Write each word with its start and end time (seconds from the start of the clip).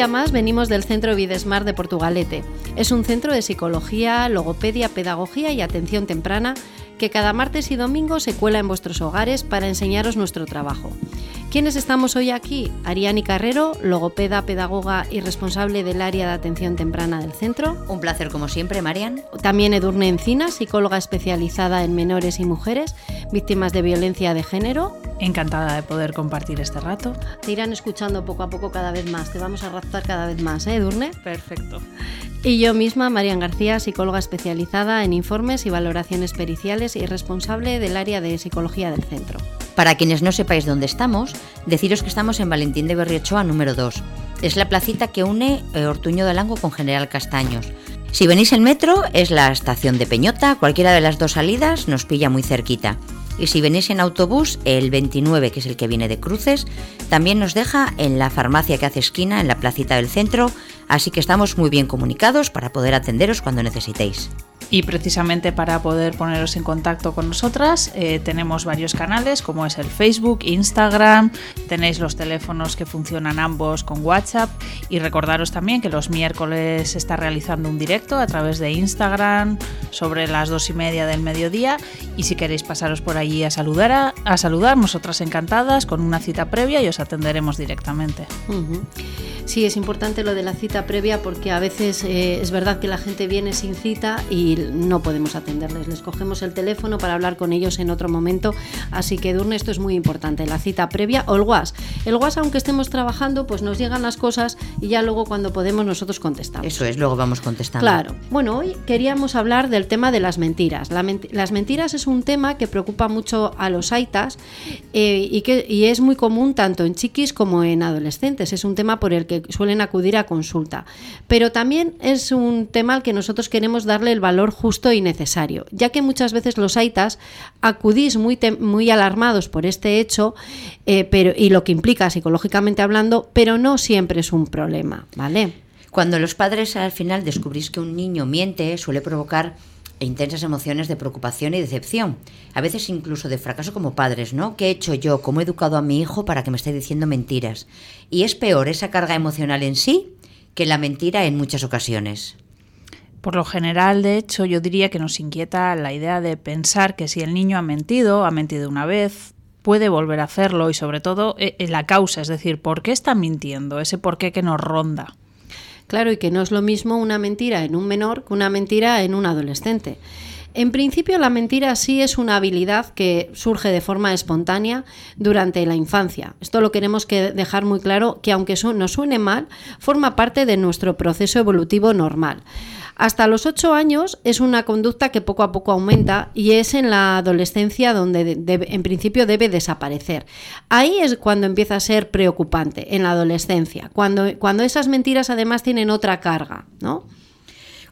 día 0.00 0.08
más 0.08 0.32
venimos 0.32 0.70
del 0.70 0.82
Centro 0.82 1.14
Videsmar 1.14 1.66
de 1.66 1.74
Portugalete. 1.74 2.42
Es 2.74 2.90
un 2.90 3.04
centro 3.04 3.34
de 3.34 3.42
psicología, 3.42 4.30
logopedia, 4.30 4.88
pedagogía 4.88 5.52
y 5.52 5.60
atención 5.60 6.06
temprana 6.06 6.54
que 6.98 7.10
cada 7.10 7.34
martes 7.34 7.70
y 7.70 7.76
domingo 7.76 8.18
se 8.18 8.32
cuela 8.32 8.60
en 8.60 8.66
vuestros 8.66 9.02
hogares 9.02 9.42
para 9.42 9.68
enseñaros 9.68 10.16
nuestro 10.16 10.46
trabajo. 10.46 10.90
¿Quiénes 11.50 11.74
estamos 11.74 12.14
hoy 12.14 12.30
aquí? 12.30 12.70
Ariani 12.84 13.24
Carrero, 13.24 13.72
logopeda, 13.82 14.46
pedagoga 14.46 15.04
y 15.10 15.20
responsable 15.20 15.82
del 15.82 16.00
área 16.00 16.28
de 16.28 16.32
atención 16.32 16.76
temprana 16.76 17.20
del 17.20 17.32
centro. 17.32 17.76
Un 17.88 17.98
placer 17.98 18.28
como 18.28 18.46
siempre, 18.46 18.82
Marian. 18.82 19.22
También 19.42 19.74
Edurne 19.74 20.06
Encina, 20.06 20.52
psicóloga 20.52 20.96
especializada 20.96 21.82
en 21.82 21.96
menores 21.96 22.38
y 22.38 22.44
mujeres 22.44 22.94
víctimas 23.32 23.72
de 23.72 23.82
violencia 23.82 24.32
de 24.32 24.44
género. 24.44 24.96
Encantada 25.18 25.74
de 25.74 25.82
poder 25.82 26.12
compartir 26.12 26.60
este 26.60 26.78
rato. 26.78 27.14
Te 27.42 27.50
irán 27.50 27.72
escuchando 27.72 28.24
poco 28.24 28.44
a 28.44 28.48
poco 28.48 28.70
cada 28.70 28.92
vez 28.92 29.10
más, 29.10 29.32
te 29.32 29.40
vamos 29.40 29.64
a 29.64 29.70
raptar 29.70 30.04
cada 30.04 30.28
vez 30.28 30.40
más, 30.40 30.68
¿eh, 30.68 30.76
Edurne? 30.76 31.10
Perfecto. 31.24 31.80
Y 32.44 32.60
yo 32.60 32.74
misma, 32.74 33.10
Marian 33.10 33.40
García, 33.40 33.80
psicóloga 33.80 34.20
especializada 34.20 35.02
en 35.02 35.12
informes 35.12 35.66
y 35.66 35.70
valoraciones 35.70 36.32
periciales 36.32 36.94
y 36.94 37.06
responsable 37.06 37.80
del 37.80 37.96
área 37.96 38.20
de 38.20 38.38
psicología 38.38 38.92
del 38.92 39.02
centro. 39.02 39.40
Para 39.74 39.94
quienes 39.96 40.22
no 40.22 40.32
sepáis 40.32 40.66
dónde 40.66 40.86
estamos, 40.86 41.32
deciros 41.66 42.02
que 42.02 42.08
estamos 42.08 42.40
en 42.40 42.50
Valentín 42.50 42.86
de 42.86 42.94
Berriochoa 42.94 43.44
número 43.44 43.74
2. 43.74 44.02
Es 44.42 44.56
la 44.56 44.68
placita 44.68 45.08
que 45.08 45.24
une 45.24 45.62
eh, 45.74 45.86
Ortuño 45.86 46.26
de 46.26 46.34
Lango 46.34 46.56
con 46.56 46.72
General 46.72 47.08
Castaños. 47.08 47.66
Si 48.12 48.26
venís 48.26 48.52
en 48.52 48.64
metro, 48.64 49.04
es 49.12 49.30
la 49.30 49.52
estación 49.52 49.98
de 49.98 50.06
Peñota, 50.06 50.56
cualquiera 50.56 50.92
de 50.92 51.00
las 51.00 51.18
dos 51.18 51.32
salidas 51.32 51.86
nos 51.86 52.04
pilla 52.04 52.28
muy 52.28 52.42
cerquita. 52.42 52.98
Y 53.38 53.46
si 53.46 53.60
venís 53.60 53.88
en 53.88 54.00
autobús, 54.00 54.58
el 54.64 54.90
29, 54.90 55.50
que 55.50 55.60
es 55.60 55.66
el 55.66 55.76
que 55.76 55.86
viene 55.86 56.08
de 56.08 56.20
Cruces, 56.20 56.66
también 57.08 57.38
nos 57.38 57.54
deja 57.54 57.94
en 57.96 58.18
la 58.18 58.28
farmacia 58.28 58.76
que 58.78 58.86
hace 58.86 58.98
esquina, 58.98 59.40
en 59.40 59.48
la 59.48 59.56
placita 59.56 59.96
del 59.96 60.08
centro, 60.08 60.50
así 60.88 61.10
que 61.10 61.20
estamos 61.20 61.56
muy 61.56 61.70
bien 61.70 61.86
comunicados 61.86 62.50
para 62.50 62.72
poder 62.72 62.94
atenderos 62.94 63.40
cuando 63.40 63.62
necesitéis. 63.62 64.28
Y 64.70 64.82
precisamente 64.84 65.52
para 65.52 65.82
poder 65.82 66.16
poneros 66.16 66.56
en 66.56 66.62
contacto 66.62 67.12
con 67.12 67.28
nosotras 67.28 67.90
eh, 67.94 68.20
tenemos 68.20 68.64
varios 68.64 68.94
canales 68.94 69.42
como 69.42 69.66
es 69.66 69.78
el 69.78 69.86
Facebook, 69.86 70.40
Instagram, 70.42 71.32
tenéis 71.68 71.98
los 71.98 72.14
teléfonos 72.14 72.76
que 72.76 72.86
funcionan 72.86 73.40
ambos 73.40 73.82
con 73.82 74.04
WhatsApp. 74.04 74.50
Y 74.88 75.00
recordaros 75.00 75.50
también 75.50 75.80
que 75.80 75.88
los 75.88 76.10
miércoles 76.10 76.90
se 76.90 76.98
está 76.98 77.16
realizando 77.16 77.68
un 77.68 77.78
directo 77.78 78.16
a 78.16 78.26
través 78.26 78.58
de 78.58 78.70
Instagram 78.70 79.58
sobre 79.90 80.28
las 80.28 80.48
dos 80.48 80.70
y 80.70 80.72
media 80.72 81.06
del 81.06 81.20
mediodía. 81.20 81.76
Y 82.16 82.22
si 82.22 82.36
queréis 82.36 82.62
pasaros 82.62 83.00
por 83.00 83.16
allí 83.16 83.42
a 83.42 83.50
saludar, 83.50 84.14
a, 84.24 84.36
saludar 84.36 84.76
nosotras 84.76 85.20
encantadas 85.20 85.84
con 85.84 86.00
una 86.00 86.20
cita 86.20 86.50
previa 86.50 86.80
y 86.80 86.88
os 86.88 87.00
atenderemos 87.00 87.56
directamente. 87.56 88.26
Sí, 89.50 89.64
es 89.64 89.76
importante 89.76 90.22
lo 90.22 90.34
de 90.34 90.44
la 90.44 90.54
cita 90.54 90.86
previa 90.86 91.22
porque 91.22 91.50
a 91.50 91.58
veces 91.58 92.04
eh, 92.04 92.40
es 92.40 92.52
verdad 92.52 92.78
que 92.78 92.86
la 92.86 92.98
gente 92.98 93.26
viene 93.26 93.52
sin 93.52 93.74
cita 93.74 94.22
y 94.30 94.54
no 94.72 95.02
podemos 95.02 95.34
atenderles. 95.34 95.88
Les 95.88 96.00
cogemos 96.00 96.42
el 96.42 96.52
teléfono 96.52 96.98
para 96.98 97.14
hablar 97.14 97.36
con 97.36 97.52
ellos 97.52 97.78
en 97.78 97.90
otro 97.90 98.08
momento. 98.08 98.54
Así 98.90 99.18
que, 99.18 99.34
Durne, 99.34 99.56
esto 99.56 99.70
es 99.70 99.78
muy 99.78 99.94
importante, 99.94 100.46
la 100.46 100.58
cita 100.58 100.88
previa 100.88 101.24
o 101.26 101.36
el 101.36 101.42
WhatsApp. 101.42 101.78
El 102.04 102.16
WhatsApp, 102.16 102.44
aunque 102.44 102.58
estemos 102.58 102.90
trabajando, 102.90 103.46
pues 103.46 103.62
nos 103.62 103.78
llegan 103.78 104.02
las 104.02 104.16
cosas 104.16 104.56
y 104.80 104.88
ya 104.88 105.02
luego 105.02 105.24
cuando 105.24 105.52
podemos 105.52 105.84
nosotros 105.84 106.20
contestamos. 106.20 106.66
Eso 106.66 106.84
es, 106.84 106.96
luego 106.96 107.16
vamos 107.16 107.40
contestando. 107.40 107.84
Claro. 107.84 108.14
Bueno, 108.30 108.58
hoy 108.58 108.76
queríamos 108.86 109.34
hablar 109.34 109.68
del 109.68 109.86
tema 109.86 110.12
de 110.12 110.20
las 110.20 110.38
mentiras. 110.38 110.90
La 110.90 111.02
ment 111.02 111.26
las 111.32 111.52
mentiras 111.52 111.94
es 111.94 112.06
un 112.06 112.22
tema 112.22 112.56
que 112.56 112.66
preocupa 112.66 113.08
mucho 113.08 113.52
a 113.58 113.70
los 113.70 113.92
aitas 113.92 114.38
eh, 114.92 115.28
y, 115.30 115.42
que, 115.42 115.66
y 115.68 115.84
es 115.84 116.00
muy 116.00 116.16
común 116.16 116.54
tanto 116.54 116.84
en 116.84 116.94
chiquis 116.94 117.32
como 117.32 117.64
en 117.64 117.82
adolescentes. 117.82 118.52
Es 118.52 118.64
un 118.64 118.74
tema 118.74 119.00
por 119.00 119.12
el 119.12 119.26
que 119.26 119.42
suelen 119.48 119.80
acudir 119.80 120.16
a 120.16 120.24
consulta. 120.24 120.84
Pero 121.28 121.52
también 121.52 121.94
es 122.00 122.32
un 122.32 122.66
tema 122.66 122.94
al 122.94 123.02
que 123.02 123.12
nosotros 123.12 123.48
queremos 123.48 123.84
darle 123.84 124.12
el 124.12 124.20
valor 124.20 124.49
justo 124.50 124.92
y 124.92 125.00
necesario, 125.00 125.66
ya 125.70 125.90
que 125.90 126.02
muchas 126.02 126.32
veces 126.32 126.56
los 126.58 126.76
aitas 126.76 127.18
acudís 127.60 128.16
muy, 128.16 128.38
muy 128.58 128.90
alarmados 128.90 129.48
por 129.48 129.66
este 129.66 130.00
hecho 130.00 130.34
eh, 130.86 131.04
pero, 131.04 131.32
y 131.36 131.50
lo 131.50 131.64
que 131.64 131.72
implica 131.72 132.10
psicológicamente 132.10 132.82
hablando, 132.82 133.30
pero 133.32 133.58
no 133.58 133.78
siempre 133.78 134.20
es 134.20 134.32
un 134.32 134.46
problema, 134.46 135.06
¿vale? 135.16 135.52
Cuando 135.90 136.18
los 136.18 136.34
padres 136.34 136.76
al 136.76 136.92
final 136.92 137.24
descubrís 137.24 137.70
que 137.70 137.80
un 137.80 137.96
niño 137.96 138.26
miente, 138.26 138.76
suele 138.78 139.00
provocar 139.00 139.56
intensas 139.98 140.42
emociones 140.42 140.88
de 140.88 140.96
preocupación 140.96 141.54
y 141.54 141.60
decepción, 141.60 142.16
a 142.54 142.60
veces 142.60 142.88
incluso 142.88 143.28
de 143.28 143.38
fracaso 143.38 143.72
como 143.72 143.94
padres, 143.94 144.32
¿no? 144.32 144.56
¿Qué 144.56 144.66
he 144.66 144.70
hecho 144.70 144.94
yo? 144.94 145.20
¿Cómo 145.20 145.40
he 145.40 145.44
educado 145.44 145.76
a 145.76 145.82
mi 145.82 146.00
hijo 146.00 146.24
para 146.24 146.42
que 146.42 146.50
me 146.50 146.56
esté 146.56 146.72
diciendo 146.72 147.06
mentiras? 147.06 147.66
Y 148.08 148.22
es 148.22 148.34
peor 148.34 148.68
esa 148.68 148.90
carga 148.90 149.14
emocional 149.14 149.62
en 149.62 149.76
sí 149.76 150.14
que 150.54 150.66
la 150.66 150.78
mentira 150.78 151.26
en 151.26 151.36
muchas 151.36 151.64
ocasiones. 151.64 152.36
Por 153.20 153.36
lo 153.36 153.44
general, 153.44 154.02
de 154.02 154.16
hecho, 154.16 154.44
yo 154.46 154.60
diría 154.60 154.88
que 154.88 154.98
nos 154.98 155.20
inquieta 155.20 155.74
la 155.76 155.92
idea 155.92 156.20
de 156.20 156.36
pensar 156.36 156.96
que 156.96 157.08
si 157.08 157.20
el 157.20 157.34
niño 157.34 157.58
ha 157.58 157.62
mentido, 157.62 158.24
ha 158.24 158.30
mentido 158.30 158.68
una 158.68 158.86
vez, 158.86 159.34
puede 159.62 159.88
volver 159.88 160.20
a 160.20 160.24
hacerlo 160.24 160.70
y 160.70 160.74
sobre 160.74 161.00
todo 161.00 161.36
en 161.38 161.70
la 161.70 161.84
causa, 161.84 162.22
es 162.22 162.28
decir, 162.28 162.62
¿por 162.62 162.82
qué 162.82 162.92
está 162.92 163.14
mintiendo? 163.14 163.78
Ese 163.78 163.98
por 163.98 164.16
qué 164.16 164.32
que 164.32 164.42
nos 164.42 164.60
ronda. 164.60 165.14
Claro, 165.86 166.12
y 166.12 166.16
que 166.16 166.30
no 166.30 166.40
es 166.40 166.50
lo 166.50 166.62
mismo 166.62 166.96
una 166.96 167.18
mentira 167.18 167.64
en 167.64 167.76
un 167.76 167.86
menor 167.86 168.24
que 168.24 168.32
una 168.32 168.48
mentira 168.48 169.02
en 169.02 169.14
un 169.14 169.26
adolescente. 169.26 169.98
En 170.52 170.72
principio 170.72 171.18
la 171.18 171.30
mentira 171.30 171.76
sí 171.76 172.02
es 172.02 172.18
una 172.18 172.36
habilidad 172.36 172.92
que 172.94 173.30
surge 173.34 173.68
de 173.68 173.80
forma 173.80 174.12
espontánea 174.12 174.84
durante 175.16 175.64
la 175.64 175.76
infancia. 175.76 176.34
Esto 176.40 176.60
lo 176.60 176.72
queremos 176.72 177.06
que 177.06 177.30
dejar 177.30 177.64
muy 177.64 177.78
claro 177.80 178.20
que 178.20 178.32
aunque 178.32 178.54
nos 178.74 178.92
suene 178.92 179.20
mal, 179.20 179.46
forma 179.78 180.16
parte 180.16 180.46
de 180.46 180.56
nuestro 180.56 180.96
proceso 180.96 181.38
evolutivo 181.38 181.92
normal. 181.92 182.42
Hasta 183.00 183.26
los 183.26 183.46
8 183.46 183.72
años 183.72 184.18
es 184.24 184.40
una 184.40 184.64
conducta 184.64 185.08
que 185.08 185.22
poco 185.22 185.42
a 185.42 185.52
poco 185.52 185.72
aumenta 185.72 186.30
y 186.34 186.52
es 186.52 186.74
en 186.74 186.90
la 186.90 187.16
adolescencia 187.16 187.94
donde 187.94 188.38
en 188.46 188.82
principio 188.82 189.24
debe 189.24 189.48
desaparecer. 189.48 190.26
Ahí 190.68 190.98
es 191.00 191.16
cuando 191.16 191.46
empieza 191.46 191.76
a 191.76 191.80
ser 191.80 192.10
preocupante, 192.10 192.94
en 192.94 193.04
la 193.04 193.12
adolescencia, 193.12 193.90
cuando, 193.94 194.38
cuando 194.38 194.64
esas 194.64 194.86
mentiras 194.86 195.30
además 195.30 195.62
tienen 195.62 195.88
otra 195.88 196.20
carga, 196.20 196.66
¿no? 196.82 197.06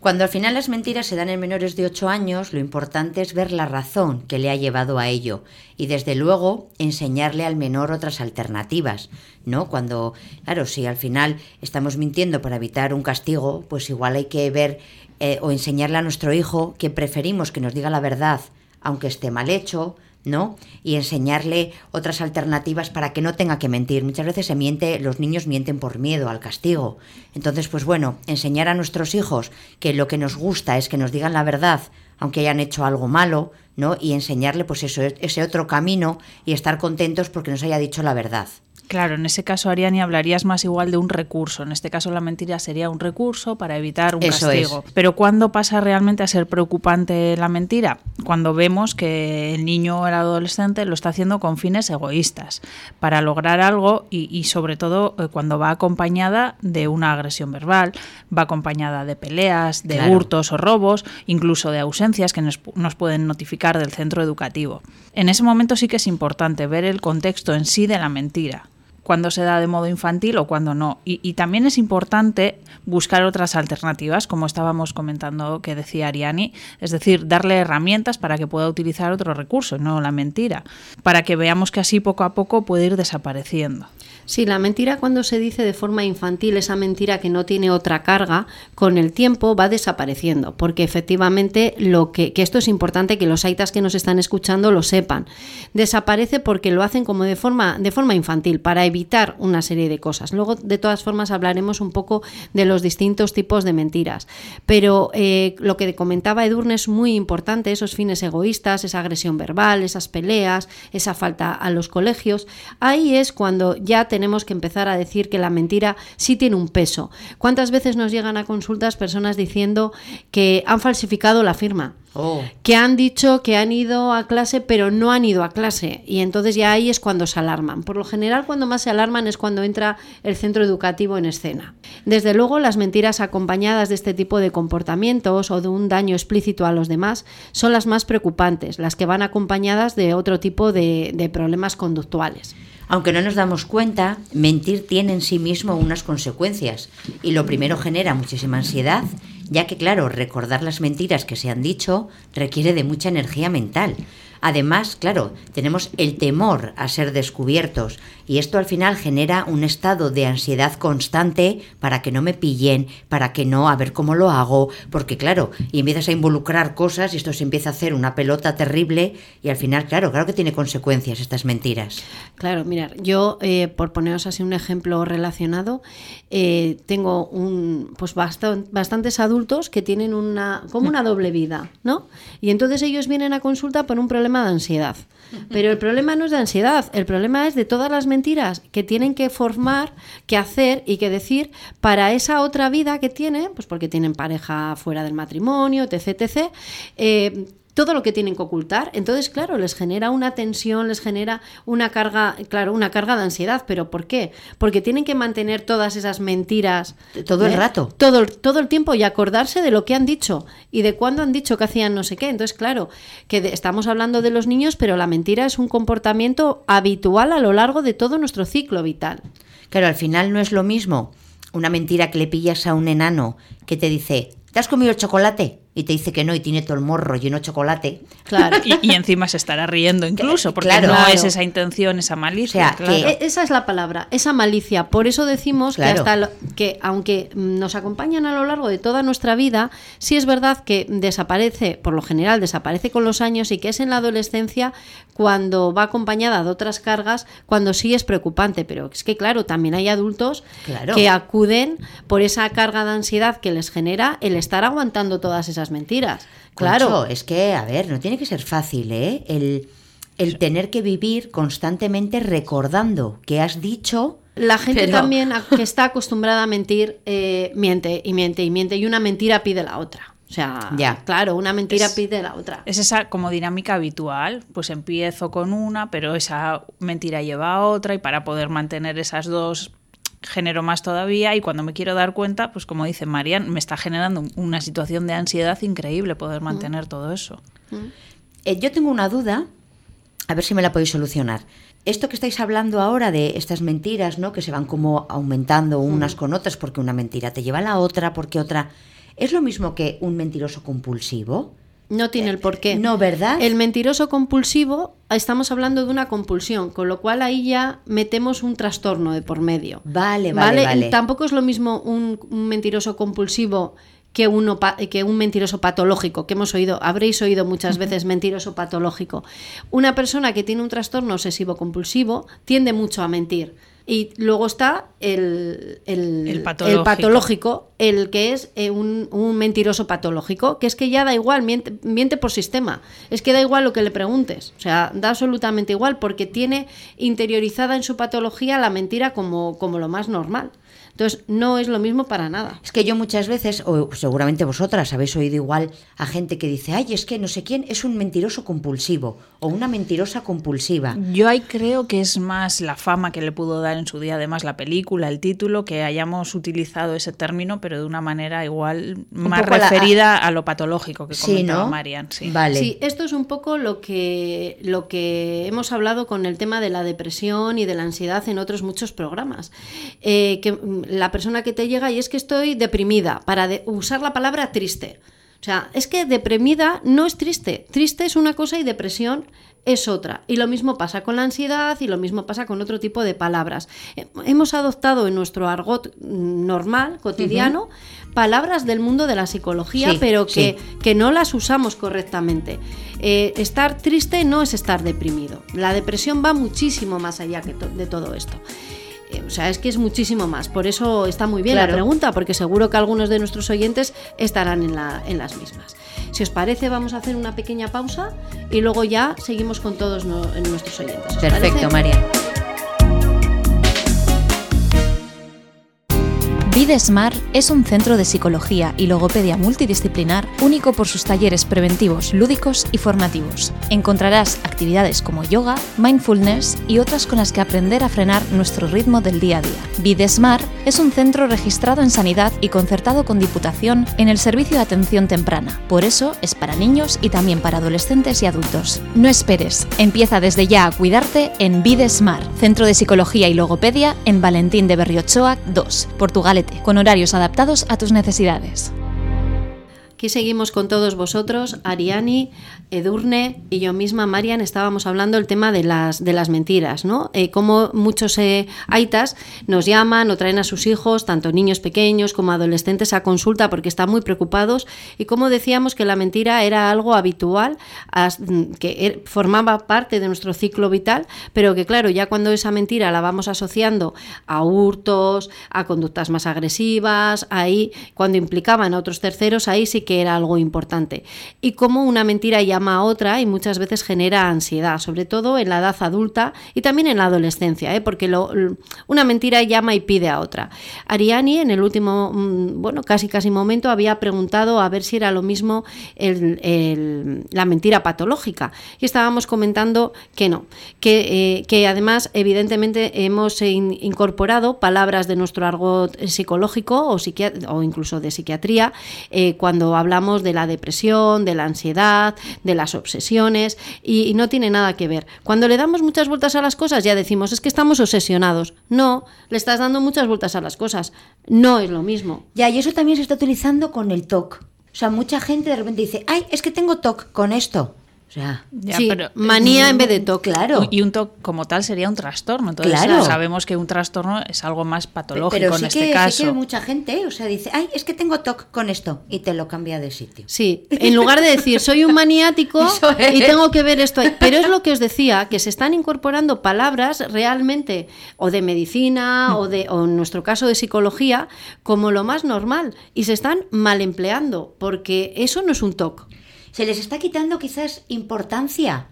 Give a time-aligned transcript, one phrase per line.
[0.01, 3.35] Cuando al final las mentiras se dan en menores de 8 años, lo importante es
[3.35, 5.43] ver la razón que le ha llevado a ello
[5.77, 9.11] y desde luego enseñarle al menor otras alternativas,
[9.45, 9.69] ¿no?
[9.69, 10.15] Cuando,
[10.45, 14.79] claro, si al final estamos mintiendo para evitar un castigo, pues igual hay que ver
[15.19, 18.41] eh, o enseñarle a nuestro hijo que preferimos que nos diga la verdad,
[18.81, 20.57] aunque esté mal hecho, ¿no?
[20.83, 24.05] Y enseñarle otras alternativas para que no tenga que mentir.
[24.05, 26.99] Muchas veces se miente, los niños mienten por miedo al castigo.
[27.35, 31.13] Entonces, pues bueno, enseñar a nuestros hijos que lo que nos gusta es que nos
[31.13, 31.81] digan la verdad,
[32.19, 33.97] aunque hayan hecho algo malo, ¿no?
[34.01, 38.15] Y enseñarle pues eso, ese otro camino y estar contentos porque nos haya dicho la
[38.15, 38.49] verdad.
[38.87, 41.63] Claro, en ese caso, Ariani, hablarías más igual de un recurso.
[41.63, 44.85] En este caso, la mentira sería un recurso para evitar un Eso castigo.
[44.87, 44.93] es.
[44.95, 47.99] Pero ¿cuándo pasa realmente a ser preocupante la mentira?
[48.25, 52.63] Cuando vemos que el niño o el adolescente lo está haciendo con fines egoístas,
[52.99, 57.93] para lograr algo y, y sobre todo eh, cuando va acompañada de una agresión verbal,
[58.37, 60.13] va acompañada de peleas, de Claro.
[60.13, 64.81] hurtos o robos, incluso de ausencias que nos, nos pueden notificar del centro educativo.
[65.13, 68.68] En ese momento sí que es importante ver el contexto en sí de la mentira
[69.09, 70.99] cuando se da de modo infantil o cuando no.
[71.03, 77.27] Y, también es importante buscar otras alternativas, como estábamos comentando que decía Ariani, es decir,
[77.27, 80.63] darle herramientas para que pueda utilizar otro recurso, no la mentira,
[81.03, 83.87] para que veamos que así poco a poco puede ir desapareciendo.
[84.27, 88.03] Sí, la mentira cuando se dice de forma infantil, esa mentira que no tiene otra
[88.03, 93.27] carga, con el tiempo va desapareciendo, porque efectivamente lo que, que esto es importante que
[93.27, 95.25] los aitas que nos están escuchando lo sepan.
[95.73, 99.89] Desaparece porque lo hacen como de forma, de forma infantil, para evitar evitar una serie
[99.89, 100.33] de cosas.
[100.33, 102.23] Luego, de todas formas, hablaremos un poco
[102.53, 104.27] de los distintos tipos de mentiras.
[104.67, 109.85] Pero eh, lo que comentaba Edurne es muy importante, esos fines egoístas, esa agresión verbal,
[109.85, 112.49] esas peleas, esa falta a los colegios.
[112.81, 116.69] Ahí es cuando ya tenemos que empezar a decir que la mentira sí tiene un
[116.69, 117.11] peso.
[117.39, 119.93] ¿Cuántas veces nos llegan a consultas personas diciendo
[120.33, 121.95] que han falsificado la firma?
[122.21, 122.43] Oh.
[122.63, 126.19] que han dicho que han ido a clase pero no han ido a clase y
[126.19, 127.85] entonces ya ahí es cuando se alarman.
[127.85, 131.75] Por lo general cuando más se alarman es cuando entra el centro educativo en escena.
[132.07, 136.65] Desde luego las mentiras acompañadas de este tipo de comportamientos o de un daño explícito
[136.65, 141.13] a los demás son las más preocupantes, las que van acompañadas de otro tipo de,
[141.15, 142.57] de problemas conductuales.
[142.89, 146.89] Aunque no nos damos cuenta, mentir tiene en sí mismo unas consecuencias
[147.23, 149.05] y lo primero genera muchísima ansiedad
[149.51, 153.97] ya que claro, recordar las mentiras que se han dicho requiere de mucha energía mental.
[154.41, 160.11] Además, claro, tenemos el temor a ser descubiertos y esto al final genera un estado
[160.11, 164.31] de ansiedad constante para que no me pillen, para que no, a ver cómo lo
[164.31, 168.15] hago, porque claro, y empiezas a involucrar cosas y esto se empieza a hacer una
[168.15, 172.03] pelota terrible y al final, claro, claro que tiene consecuencias estas mentiras.
[172.35, 175.83] Claro, mira, yo, eh, por poneros así un ejemplo relacionado,
[176.31, 182.09] eh, tengo un, pues bastantes adultos que tienen una, como una doble vida, ¿no?
[182.43, 184.97] Y entonces ellos vienen a consulta por un problema de ansiedad.
[185.51, 188.83] Pero el problema no es de ansiedad, el problema es de todas las mentiras que
[188.83, 189.93] tienen que formar,
[190.27, 194.75] que hacer y que decir para esa otra vida que tienen, pues porque tienen pareja
[194.77, 196.09] fuera del matrimonio, etc.
[196.09, 196.53] etc
[196.97, 197.47] eh,
[197.79, 198.91] todo lo que tienen que ocultar.
[198.93, 203.63] Entonces, claro, les genera una tensión, les genera una carga, claro, una carga de ansiedad.
[203.69, 204.33] ¿Pero por qué?
[204.59, 206.97] Porque tienen que mantener todas esas mentiras.
[207.25, 207.57] Todo el ¿eh?
[207.57, 207.89] rato.
[207.97, 211.31] Todo, todo el tiempo y acordarse de lo que han dicho y de cuándo han
[211.31, 212.29] dicho que hacían no sé qué.
[212.29, 212.89] Entonces, claro,
[213.29, 217.53] que estamos hablando de los niños, pero la mentira es un comportamiento habitual a lo
[217.53, 219.23] largo de todo nuestro ciclo vital.
[219.71, 221.13] Claro, al final no es lo mismo
[221.53, 223.37] una mentira que le pillas a un enano
[223.67, 225.61] que te dice, ¿te has comido el chocolate?
[225.79, 228.01] Y te dice que no y tiene todo el morro lleno de chocolate.
[228.25, 228.57] Claro.
[228.83, 232.75] y, encima se estará riendo incluso, porque no es esa intención, esa malicia.
[232.81, 234.89] E, esa es la palabra, esa malicia.
[234.89, 239.37] Por eso decimos que, hasta que aunque nos acompañan a lo largo de toda nuestra
[239.37, 239.71] vida,
[240.01, 243.79] sí es verdad que desaparece, por lo general desaparece con los años y que es
[243.79, 244.73] en la adolescencia
[245.15, 248.65] cuando va acompañada de otras cargas, cuando sí es preocupante.
[248.65, 250.43] Pero es que, claro, también hay adultos
[250.97, 251.79] que acuden
[252.09, 256.27] por esa carga de ansiedad que les genera el estar aguantando todas esas mentiras.
[256.57, 257.05] Claro.
[257.05, 259.23] es que, a ver, no tiene que ser fácil, ¿eh?
[259.29, 259.69] El,
[260.17, 264.19] el tener que vivir constantemente recordando que has dicho.
[264.39, 268.87] La gente también que está acostumbrada a mentir, eh, miente y miente y miente, y
[268.87, 270.15] una mentira pide la otra.
[270.29, 271.03] O sea, ya.
[271.07, 272.63] claro, una mentira pide la otra.
[272.67, 277.95] Es esa como dinámica habitual, pues empiezo con una, pero esa mentira lleva a otra
[277.95, 279.73] y para poder mantener esas dos
[280.23, 283.77] genero más todavía y cuando me quiero dar cuenta, pues como dice Marian, me está
[283.77, 287.41] generando una situación de ansiedad increíble poder mantener todo eso.
[288.45, 289.47] Eh, yo tengo una duda,
[290.27, 291.43] a ver si me la podéis solucionar.
[291.85, 294.33] Esto que estáis hablando ahora de estas mentiras, ¿no?
[294.33, 297.79] Que se van como aumentando unas con otras porque una mentira te lleva a la
[297.79, 298.71] otra, porque otra...
[299.17, 301.55] ¿Es lo mismo que un mentiroso compulsivo?
[301.89, 302.77] No tiene el porqué.
[302.77, 303.39] No, ¿verdad?
[303.41, 308.57] El mentiroso compulsivo, estamos hablando de una compulsión, con lo cual ahí ya metemos un
[308.57, 309.81] trastorno de por medio.
[309.85, 310.65] Vale, vale.
[310.65, 310.91] ¿Vale?
[310.91, 313.75] Tampoco es lo mismo un, mentiroso compulsivo
[314.19, 314.59] que, uno,
[314.91, 319.23] que un mentiroso patológico, que hemos oído, habréis oído muchas veces mentiroso patológico.
[319.71, 323.55] Una persona que tiene un trastorno obsesivo compulsivo tiende mucho a mentir
[323.87, 327.69] y luego está el, el, patológico.
[327.79, 332.33] el, que es eh, un, mentiroso patológico, que es que ya da igual, miente, por
[332.33, 332.83] sistema.
[333.11, 334.53] Es que da igual lo que le preguntes.
[334.59, 339.79] O sea, da absolutamente igual porque tiene interiorizada en su patología la mentira como, como
[339.79, 340.51] lo más normal.
[340.99, 342.59] Entonces, no es lo mismo para nada.
[342.65, 346.73] Es que yo muchas veces, o seguramente vosotras habéis oído igual a gente que dice,
[346.73, 350.97] ay, es que no sé quién es un mentiroso compulsivo o una mentirosa compulsiva.
[351.13, 354.17] Yo ahí creo que es más la fama que le pudo dar en su día,
[354.17, 359.05] además la película, el título, que hayamos utilizado ese término, pero de una manera igual
[359.13, 360.33] más referida a...
[360.33, 361.71] lo patológico que comentaba ¿no?
[361.71, 362.09] Marian.
[362.11, 362.33] Sí.
[362.33, 362.59] Vale.
[362.59, 366.71] sí, esto es un poco lo que, lo que hemos hablado con el tema de
[366.71, 369.53] la depresión y de la ansiedad en otros muchos programas.
[370.01, 370.59] Eh, que
[370.89, 375.01] la persona que te llega y es que estoy deprimida, para usar la palabra triste.
[375.41, 377.67] O sea, es que deprimida no es triste.
[377.71, 379.27] Triste es una cosa y depresión
[379.65, 380.23] es otra.
[380.27, 383.15] Y lo mismo pasa con la ansiedad y lo mismo pasa con otro tipo de
[383.15, 383.69] palabras.
[384.25, 387.69] Hemos adoptado en nuestro argot normal, cotidiano,
[388.15, 392.59] palabras del mundo de la psicología, pero que, que, no las usamos correctamente.
[392.99, 395.43] Eh, estar triste no es estar deprimido.
[395.55, 398.41] La depresión va muchísimo más allá que de todo esto.
[399.11, 400.49] Eh, O sea, es que es muchísimo más.
[400.49, 401.73] Por eso está muy bien Claro.
[401.73, 405.77] la pregunta, porque seguro que algunos de nuestros oyentes estarán en, la- en las mismas.
[406.13, 408.13] Si os parece, vamos a hacer una pequeña pausa
[408.51, 411.07] y luego ya seguimos con todos no- nuestros oyentes.
[411.17, 411.69] ¿Os Perfecto, parece?
[411.69, 412.28] María.
[416.59, 422.67] Videsmar es un centro de psicología y logopedia multidisciplinar único por sus talleres preventivos, lúdicos
[422.73, 423.53] y formativos.
[423.71, 429.01] Encontrarás actividades como yoga, mindfulness y otras con las que aprender a frenar nuestro ritmo
[429.01, 429.53] del día a día.
[429.79, 434.65] Videsmar es un centro registrado en sanidad y concertado con Diputación en el servicio de
[434.65, 435.61] atención temprana.
[435.69, 438.81] Por eso es para niños y también para adolescentes y adultos.
[438.97, 444.21] No esperes, empieza desde ya a cuidarte en Videsmar, Centro de Psicología y Logopedia en
[444.21, 448.73] Valentín de Berriochoa 2, Portugalete, con horarios adaptados a tus necesidades.
[449.99, 452.31] Aquí seguimos con todos vosotros, Ariani,
[452.71, 457.11] Edurne y yo misma, Marian, estábamos hablando del tema de las, de las mentiras, ¿no?
[457.15, 459.17] Eh, cómo muchos eh, aitas
[459.49, 463.69] nos llaman o traen a sus hijos, tanto niños pequeños como adolescentes, a consulta porque
[463.69, 467.57] están muy preocupados y como decíamos que la mentira era algo habitual,
[467.91, 468.21] as-
[468.61, 472.93] que er- formaba parte de nuestro ciclo vital, pero que claro, ya cuando esa mentira
[472.93, 473.95] la vamos asociando
[474.29, 480.15] a hurtos, a conductas más agresivas, ahí cuando implicaban a otros terceros, ahí sí era
[480.17, 481.05] algo importante.
[481.41, 485.49] Y cómo una mentira llama a otra y muchas veces genera ansiedad, sobre todo en
[485.49, 487.81] la edad adulta y también en la adolescencia, ¿eh?
[487.81, 488.31] porque lo-
[488.87, 490.51] una mentira llama y pide a otra.
[490.87, 495.11] Ariani en el último, mm, bueno, casi casi momento había preguntado a ver si era
[495.13, 495.65] lo mismo
[495.97, 500.47] el- la mentira patológica y estábamos comentando que no,
[500.81, 506.97] que, eh, que además evidentemente hemos in- incorporado palabras de nuestro argot psicológico o,
[507.49, 508.73] o incluso de psiquiatría
[509.11, 514.51] eh, cuando hablamos de la depresión, de la ansiedad, de las obsesiones y, no tiene
[514.51, 515.07] nada que ver.
[515.23, 518.55] Cuando le damos muchas vueltas a las cosas ya decimos es que estamos obsesionados.
[518.69, 520.93] No, le estás dando muchas vueltas a las cosas.
[521.27, 522.25] No es lo mismo.
[522.35, 524.43] Ya, y eso también se está utilizando con el TOC.
[524.43, 527.75] O sea, mucha gente de repente dice, ay, es que tengo TOC con esto.
[528.09, 530.31] O sea, Ya, sí, pero- manía en vez de toque.
[530.31, 530.67] claro.
[530.71, 532.49] Y un TOC como tal sería un trastorno.
[532.49, 533.05] Entonces Claro.
[533.05, 536.25] sabemos que un trastorno es algo más patológico Pero sí en este que, sí caso.
[536.25, 539.03] que mucha gente, o sea, dice, ay, es que tengo TOC con esto.
[539.11, 540.25] Y te lo cambia de sitio.
[540.27, 542.67] Sí, en lugar de decir soy un maniático
[542.99, 543.15] es.
[543.15, 544.17] y tengo que ver esto ahí.
[544.19, 549.37] Pero es lo que os decía, que se están incorporando palabras realmente o de medicina
[549.37, 551.29] o, de, o en nuestro caso de psicología
[551.63, 556.07] como lo más normal y se están mal empleando porque eso no es un TOC.
[556.59, 558.87] Se les está quitando quizás importancia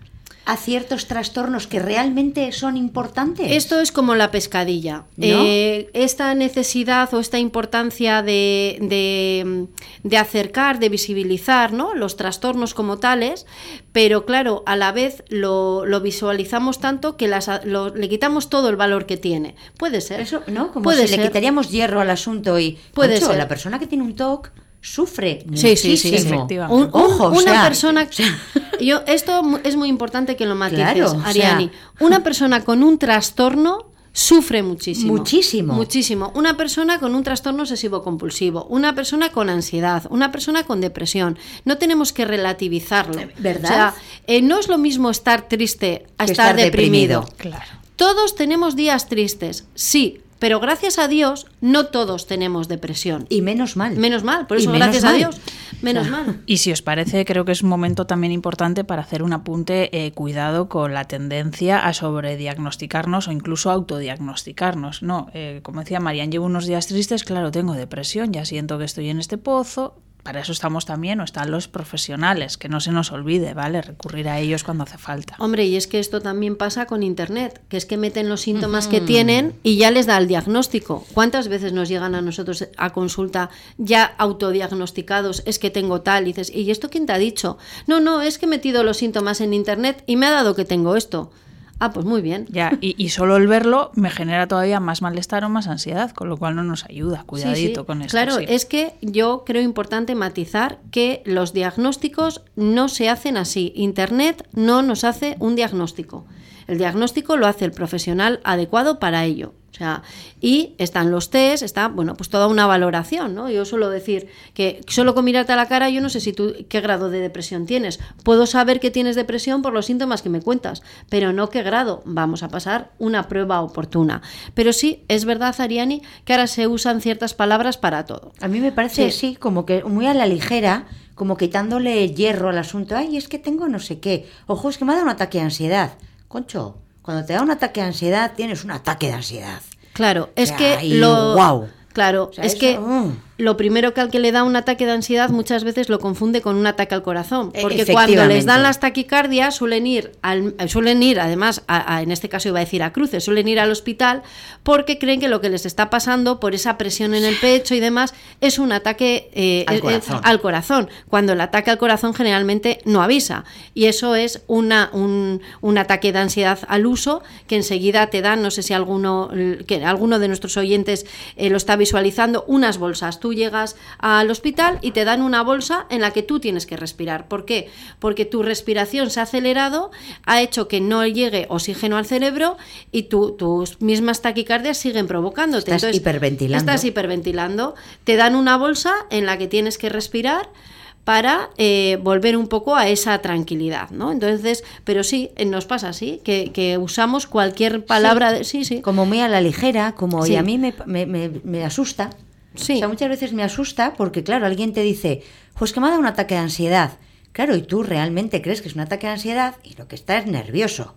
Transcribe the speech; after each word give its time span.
a 0.44 0.56
ciertos 0.56 1.08
trastornos 1.08 1.66
que 1.66 1.80
realmente 1.80 2.52
son 2.52 2.76
importantes. 2.76 3.50
Esto 3.50 3.80
es 3.80 3.90
como 3.90 4.14
la 4.14 4.30
pescadilla. 4.30 4.98
¿No? 5.16 5.26
Eh, 5.26 5.90
esta 5.92 6.32
necesidad 6.36 7.12
o 7.12 7.18
esta 7.18 7.40
importancia 7.40 8.22
de, 8.22 8.78
de- 8.82 9.66
de 10.04 10.16
acercar, 10.16 10.78
de 10.78 10.90
visibilizar 10.90 11.72
¿no? 11.72 11.92
los 11.96 12.16
trastornos 12.16 12.72
como 12.72 12.98
tales, 12.98 13.46
pero 13.90 14.24
claro, 14.26 14.62
a 14.64 14.76
la 14.76 14.92
vez 14.92 15.24
lo, 15.28 15.84
lo 15.86 16.00
visualizamos 16.00 16.78
tanto 16.78 17.16
que 17.16 17.26
las, 17.26 17.50
lo- 17.64 17.92
le 17.92 18.08
quitamos 18.08 18.48
todo 18.48 18.68
el 18.68 18.76
valor 18.76 19.06
que 19.06 19.16
tiene. 19.16 19.56
Puede 19.76 20.00
ser. 20.00 20.20
Eso, 20.20 20.42
¿no? 20.46 20.70
Como 20.70 20.84
Puede 20.84 21.08
si 21.08 21.16
le 21.16 21.16
ser. 21.16 21.26
quitaríamos 21.26 21.72
hierro 21.72 22.00
al 22.00 22.10
asunto 22.10 22.60
y 22.60 22.78
Puede 22.94 23.14
Concho, 23.14 23.26
ser. 23.30 23.38
la 23.38 23.48
persona 23.48 23.80
que 23.80 23.88
tiene 23.88 24.04
un 24.04 24.14
TOC 24.14 24.52
sufre 24.86 25.44
Sí, 25.54 25.76
sí, 25.76 25.96
sí, 25.96 26.08
muchísimo. 26.10 26.34
efectivamente. 26.36 26.74
Un- 26.74 26.82
un- 26.84 26.90
Ojo, 26.92 27.24
o 27.26 27.30
una 27.30 27.40
sea, 27.42 27.62
persona. 27.64 28.08
Yo, 28.80 29.02
esto 29.06 29.42
mu- 29.42 29.58
es 29.64 29.76
muy 29.76 29.88
importante 29.88 30.36
que 30.36 30.46
lo 30.46 30.54
matices, 30.54 30.84
Claro, 30.94 31.06
o 31.12 31.20
sea- 31.20 31.28
Ariani. 31.28 31.70
Una 32.00 32.22
persona 32.22 32.64
con 32.64 32.82
un 32.82 32.98
trastorno 32.98 33.86
sufre 34.12 34.62
muchísimo. 34.62 35.12
Muchísimo. 35.12 35.74
Muchísimo. 35.74 36.32
Una 36.34 36.56
persona 36.56 36.98
con 36.98 37.14
un 37.14 37.22
trastorno 37.22 37.64
obsesivo-compulsivo, 37.64 38.64
una 38.70 38.94
persona 38.94 39.30
con 39.30 39.50
ansiedad, 39.50 40.04
una 40.08 40.32
persona 40.32 40.64
con 40.64 40.80
depresión. 40.80 41.38
No 41.66 41.76
tenemos 41.76 42.12
que 42.14 42.24
relativizarlo. 42.24 43.20
¿Verdad? 43.38 43.64
O 43.64 43.74
sea, 43.74 43.94
eh, 44.26 44.40
no 44.40 44.58
es 44.58 44.68
lo 44.68 44.78
mismo 44.78 45.10
estar 45.10 45.48
triste 45.48 46.06
a 46.16 46.24
estar 46.24 46.56
deprimido. 46.56 47.20
deprimido. 47.22 47.36
Claro. 47.56 47.72
Todos 47.96 48.34
tenemos 48.36 48.76
días 48.76 49.08
tristes, 49.08 49.66
sí, 49.74 50.20
pero 50.38 50.60
gracias 50.60 50.98
a 50.98 51.08
Dios 51.08 51.46
no 51.60 51.86
todos 51.86 52.26
tenemos 52.26 52.68
depresión. 52.68 53.26
Y 53.28 53.42
menos 53.42 53.76
mal. 53.76 53.96
Menos 53.96 54.24
mal, 54.24 54.46
por 54.46 54.58
eso 54.58 54.70
gracias 54.72 55.04
a. 55.04 55.12
Dios, 55.12 55.40
menos 55.82 56.08
mal. 56.08 56.40
Y 56.46 56.58
si 56.58 56.72
os 56.72 56.82
parece, 56.82 57.24
creo 57.24 57.44
que 57.44 57.52
es 57.52 57.62
un 57.62 57.68
momento 57.68 58.06
también 58.06 58.32
importante 58.32 58.84
para 58.84 59.02
hacer 59.02 59.22
un 59.22 59.32
apunte, 59.32 60.06
eh, 60.06 60.12
cuidado 60.12 60.68
con 60.68 60.94
la 60.94 61.04
tendencia 61.04 61.78
a 61.86 61.92
sobrediagnosticarnos 61.92 63.28
o 63.28 63.32
incluso 63.32 63.70
autodiagnosticarnos. 63.70 65.02
No, 65.02 65.28
eh, 65.34 65.60
como 65.62 65.80
decía 65.80 66.00
Marian, 66.00 66.30
llevo 66.30 66.46
unos 66.46 66.66
días 66.66 66.86
tristes, 66.86 67.24
claro, 67.24 67.50
tengo 67.50 67.74
depresión, 67.74 68.32
ya 68.32 68.44
siento 68.44 68.78
que 68.78 68.84
estoy 68.84 69.10
en 69.10 69.18
este 69.18 69.38
pozo. 69.38 69.96
Para 70.26 70.40
eso 70.40 70.50
estamos 70.50 70.86
también, 70.86 71.20
o 71.20 71.22
están 71.22 71.52
los 71.52 71.68
profesionales, 71.68 72.58
que 72.58 72.68
no 72.68 72.80
se 72.80 72.90
nos 72.90 73.12
olvide, 73.12 73.54
¿vale? 73.54 73.80
Recurrir 73.80 74.28
a 74.28 74.40
ellos 74.40 74.64
cuando 74.64 74.82
hace 74.82 74.98
falta. 74.98 75.36
Hombre, 75.38 75.66
y 75.66 75.76
es 75.76 75.86
que 75.86 76.00
esto 76.00 76.20
también 76.20 76.56
pasa 76.56 76.86
con 76.86 77.04
Internet, 77.04 77.60
que 77.68 77.76
es 77.76 77.86
que 77.86 77.96
meten 77.96 78.28
los 78.28 78.40
síntomas 78.40 78.88
que 78.88 79.00
tienen 79.00 79.54
y 79.62 79.76
ya 79.76 79.92
les 79.92 80.06
da 80.06 80.18
el 80.18 80.26
diagnóstico. 80.26 81.06
¿Cuántas 81.14 81.46
veces 81.46 81.72
nos 81.72 81.88
llegan 81.88 82.16
a 82.16 82.22
nosotros 82.22 82.66
a 82.76 82.92
consulta 82.92 83.50
ya 83.78 84.02
autodiagnosticados? 84.18 85.44
Es 85.46 85.60
que 85.60 85.70
tengo 85.70 86.00
tal, 86.00 86.24
y 86.24 86.32
dices, 86.32 86.50
¿y 86.52 86.72
esto 86.72 86.90
quién 86.90 87.06
te 87.06 87.12
ha 87.12 87.18
dicho? 87.18 87.56
No, 87.86 88.00
no, 88.00 88.20
es 88.20 88.38
que 88.38 88.46
he 88.46 88.48
metido 88.48 88.82
los 88.82 88.96
síntomas 88.96 89.40
en 89.40 89.54
Internet 89.54 90.02
y 90.08 90.16
me 90.16 90.26
ha 90.26 90.32
dado 90.32 90.56
que 90.56 90.64
tengo 90.64 90.96
esto. 90.96 91.30
Ah, 91.78 91.92
pues 91.92 92.06
muy 92.06 92.22
bien. 92.22 92.46
Ya, 92.48 92.78
y, 92.80 92.94
y 93.02 93.10
solo 93.10 93.36
el 93.36 93.46
verlo 93.46 93.90
me 93.94 94.10
genera 94.10 94.46
todavía 94.46 94.80
más 94.80 95.02
malestar 95.02 95.44
o 95.44 95.48
más 95.50 95.66
ansiedad, 95.68 96.10
con 96.12 96.28
lo 96.28 96.38
cual 96.38 96.56
no 96.56 96.62
nos 96.62 96.84
ayuda. 96.84 97.20
Sí, 97.20 97.24
Cuidadito 97.26 97.80
sí. 97.82 97.86
con 97.86 98.00
esto. 98.00 98.10
Claro, 98.12 98.38
sí. 98.38 98.46
es 98.48 98.64
que 98.64 98.94
yo 99.02 99.44
creo 99.44 99.62
importante 99.62 100.14
matizar 100.14 100.78
que 100.90 101.22
los 101.26 101.52
diagnósticos 101.52 102.42
no 102.56 102.88
se 102.88 103.10
hacen 103.10 103.36
así. 103.36 103.72
Internet 103.76 104.48
no 104.52 104.80
nos 104.82 105.04
hace 105.04 105.36
un 105.38 105.54
diagnóstico. 105.54 106.24
El 106.66 106.78
diagnóstico 106.78 107.36
lo 107.36 107.46
hace 107.46 107.64
el 107.66 107.72
profesional 107.72 108.40
adecuado 108.42 108.98
para 108.98 109.24
ello. 109.24 109.52
O 109.76 109.78
sea, 109.78 110.02
y 110.40 110.74
están 110.78 111.10
los 111.10 111.28
test, 111.28 111.62
está, 111.62 111.88
bueno, 111.88 112.14
pues 112.16 112.30
toda 112.30 112.46
una 112.46 112.66
valoración, 112.66 113.34
¿no? 113.34 113.50
Yo 113.50 113.66
suelo 113.66 113.90
decir 113.90 114.26
que 114.54 114.80
solo 114.88 115.14
con 115.14 115.26
mirarte 115.26 115.52
a 115.52 115.56
la 115.56 115.68
cara 115.68 115.90
yo 115.90 116.00
no 116.00 116.08
sé 116.08 116.20
si 116.20 116.32
tú 116.32 116.54
qué 116.70 116.80
grado 116.80 117.10
de 117.10 117.20
depresión 117.20 117.66
tienes. 117.66 118.00
Puedo 118.22 118.46
saber 118.46 118.80
que 118.80 118.90
tienes 118.90 119.16
depresión 119.16 119.60
por 119.60 119.74
los 119.74 119.84
síntomas 119.84 120.22
que 120.22 120.30
me 120.30 120.40
cuentas, 120.40 120.82
pero 121.10 121.34
no 121.34 121.50
qué 121.50 121.62
grado. 121.62 122.00
Vamos 122.06 122.42
a 122.42 122.48
pasar 122.48 122.92
una 122.98 123.28
prueba 123.28 123.60
oportuna. 123.60 124.22
Pero 124.54 124.72
sí, 124.72 125.04
es 125.08 125.26
verdad, 125.26 125.54
Ariani, 125.58 126.00
que 126.24 126.32
ahora 126.32 126.46
se 126.46 126.66
usan 126.66 127.02
ciertas 127.02 127.34
palabras 127.34 127.76
para 127.76 128.06
todo. 128.06 128.32
A 128.40 128.48
mí 128.48 128.60
me 128.60 128.72
parece, 128.72 129.10
Sí. 129.10 129.18
sí. 129.32 129.36
como 129.36 129.66
que 129.66 129.84
muy 129.84 130.06
a 130.06 130.14
la 130.14 130.24
ligera, 130.24 130.86
como 131.14 131.36
quitándole 131.36 132.08
hierro 132.14 132.48
al 132.48 132.56
asunto. 132.56 132.96
Ay, 132.96 133.18
es 133.18 133.28
que 133.28 133.38
tengo 133.38 133.68
no 133.68 133.78
sé 133.78 134.00
qué. 134.00 134.26
Ojo, 134.46 134.70
es 134.70 134.78
que 134.78 134.86
me 134.86 134.92
ha 134.92 134.94
dado 134.94 135.04
un 135.04 135.10
ataque 135.12 135.36
de 135.36 135.44
ansiedad. 135.44 135.98
Concho, 136.28 136.78
cuando 137.06 137.24
te 137.24 137.34
da 137.34 137.40
un 137.40 137.52
ataque 137.52 137.80
de 137.80 137.86
ansiedad, 137.86 138.32
tienes 138.36 138.64
un 138.64 138.72
ataque 138.72 139.06
de 139.06 139.12
ansiedad. 139.12 139.62
Claro, 139.92 140.30
es 140.34 140.48
sea, 140.48 140.56
que 140.58 140.84
y 140.84 140.94
lo. 140.94 141.34
guau. 141.34 141.68
Claro, 141.92 142.30
O 142.30 142.32
sea, 142.32 142.44
es 142.44 142.52
eso, 142.54 142.60
que 142.60 142.78
mm. 142.78 143.16
Lo 143.38 143.56
primero 143.58 143.92
que 143.92 144.00
al 144.00 144.10
que 144.10 144.18
le 144.18 144.32
da 144.32 144.44
un 144.44 144.56
ataque 144.56 144.86
de 144.86 144.92
ansiedad 144.92 145.28
muchas 145.28 145.62
veces 145.62 145.88
lo 145.90 145.98
confunde 145.98 146.40
con 146.40 146.56
un 146.56 146.66
ataque 146.66 146.94
al 146.94 147.02
corazón. 147.02 147.50
E- 147.52 147.60
Porque 147.60 147.84
cuando 147.92 148.24
les 148.26 148.46
dan 148.46 148.62
las 148.62 148.80
taquicardias 148.80 149.54
suelen 149.56 149.86
ir, 149.86 150.12
al, 150.22 150.54
suelen 150.68 151.02
ir 151.02 151.20
además, 151.20 151.62
a- 151.68 151.96
a- 151.96 152.02
en 152.02 152.12
este 152.12 152.28
caso 152.30 152.48
iba 152.48 152.58
a 152.60 152.64
decir 152.64 152.82
a 152.82 152.92
cruces, 152.94 153.24
suelen 153.24 153.46
ir 153.48 153.60
al 153.60 153.70
hospital 153.70 154.22
porque 154.62 154.98
creen 154.98 155.20
que 155.20 155.28
lo 155.28 155.42
que 155.42 155.50
les 155.50 155.66
está 155.66 155.90
pasando 155.90 156.40
por 156.40 156.54
esa 156.54 156.78
presión 156.78 157.14
en 157.14 157.24
el 157.24 157.36
pecho 157.36 157.74
y 157.74 157.80
demás 157.80 158.14
es 158.40 158.58
un 158.58 158.72
ataque 158.72 159.28
eh, 159.34 159.64
Al 159.68 159.76
eh, 159.76 159.80
corazón. 159.80 160.20
al 160.24 160.40
corazón, 160.40 160.88
cuando 161.08 161.32
el 161.34 161.40
ataque 161.42 161.70
al 161.70 161.78
corazón 161.78 162.14
generalmente 162.14 162.78
no 162.86 163.02
avisa. 163.02 163.44
Y 163.74 163.84
eso 163.84 164.14
es 164.14 164.42
una, 164.46 164.88
un, 164.94 165.42
un 165.60 165.76
ataque 165.78 166.10
de 166.12 166.20
ansiedad 166.20 166.58
al 166.68 166.86
uso 166.86 167.22
que 167.48 167.56
enseguida 167.56 168.06
te 168.08 168.22
dan, 168.22 168.40
no 168.42 168.50
sé 168.50 168.62
si 168.62 168.72
alguno, 168.72 169.30
que 169.66 169.84
alguno 169.84 170.18
de 170.18 170.28
nuestros 170.28 170.56
oyentes 170.56 171.04
eh, 171.36 171.50
lo 171.50 171.58
está 171.58 171.76
visualizando, 171.76 172.44
unas 172.48 172.78
bolsas. 172.78 173.20
Tú 173.26 173.34
llegas 173.34 173.74
al 173.98 174.30
hospital 174.30 174.78
y 174.82 174.92
te 174.92 175.04
dan 175.04 175.20
una 175.20 175.42
bolsa 175.42 175.86
en 175.90 176.00
la 176.00 176.12
que 176.12 176.22
tú 176.22 176.38
tienes 176.38 176.64
que 176.64 176.76
respirar. 176.76 177.26
¿Por 177.26 177.44
qué? 177.44 177.68
Porque 177.98 178.24
tu 178.24 178.44
respiración 178.44 179.10
se 179.10 179.18
ha 179.18 179.24
acelerado, 179.24 179.90
ha 180.26 180.40
hecho 180.42 180.68
que 180.68 180.80
no 180.80 181.04
llegue 181.04 181.46
oxígeno 181.48 181.96
al 181.96 182.06
cerebro 182.06 182.56
y 182.92 183.04
tu- 183.04 183.32
tus 183.32 183.80
mismas 183.80 184.22
taquicardias 184.22 184.76
siguen 184.78 185.08
provocándote. 185.08 185.74
Estás 185.74 185.92
hiperventilando. 185.92 186.58
Estás 186.58 186.84
hiperventilando. 186.84 187.74
Te 188.04 188.14
dan 188.14 188.36
una 188.36 188.56
bolsa 188.56 188.94
en 189.10 189.26
la 189.26 189.38
que 189.38 189.48
tienes 189.48 189.76
que 189.76 189.88
respirar 189.88 190.48
para 191.02 191.50
eh, 191.56 191.98
volver 192.02 192.36
un 192.36 192.46
poco 192.46 192.76
a 192.76 192.88
esa 192.88 193.18
tranquilidad, 193.22 193.90
¿no? 193.90 194.12
Entonces, 194.12 194.62
pero 194.84 195.02
sí, 195.02 195.30
eh, 195.36 195.44
nos 195.46 195.64
pasa 195.66 195.88
así, 195.88 196.20
que, 196.24 196.52
que 196.52 196.78
usamos 196.78 197.26
cualquier 197.26 197.84
palabra 197.84 198.30
de... 198.32 198.44
Sí, 198.44 198.64
sí. 198.64 198.82
Como 198.82 199.04
muy 199.04 199.20
a 199.20 199.26
la 199.28 199.40
ligera, 199.40 199.92
como 199.96 200.24
Sí. 200.24 200.32
y 200.32 200.36
a 200.36 200.42
mí 200.42 200.58
me, 200.58 200.74
me- 200.86 201.06
me- 201.06 201.40
me 201.44 201.64
asusta. 201.64 202.10
Sí. 202.56 202.74
O 202.74 202.78
sea, 202.78 202.88
muchas 202.88 203.08
veces 203.08 203.32
me 203.32 203.42
asusta 203.42 203.94
porque, 203.94 204.22
claro, 204.24 204.46
alguien 204.46 204.72
te 204.72 204.82
dice, 204.82 205.22
pues 205.58 205.72
que 205.72 205.80
me 205.80 205.86
ha 205.86 205.90
dado 205.90 206.00
un 206.00 206.06
ataque 206.06 206.34
de 206.34 206.40
ansiedad. 206.40 206.92
Claro, 207.32 207.54
y 207.54 207.62
tú 207.62 207.82
realmente 207.82 208.40
crees 208.42 208.62
que 208.62 208.68
es 208.68 208.74
un 208.74 208.80
ataque 208.80 209.06
de 209.06 209.12
ansiedad 209.14 209.56
y 209.62 209.74
lo 209.76 209.88
que 209.88 209.94
está 209.94 210.16
es 210.18 210.26
nervioso. 210.26 210.94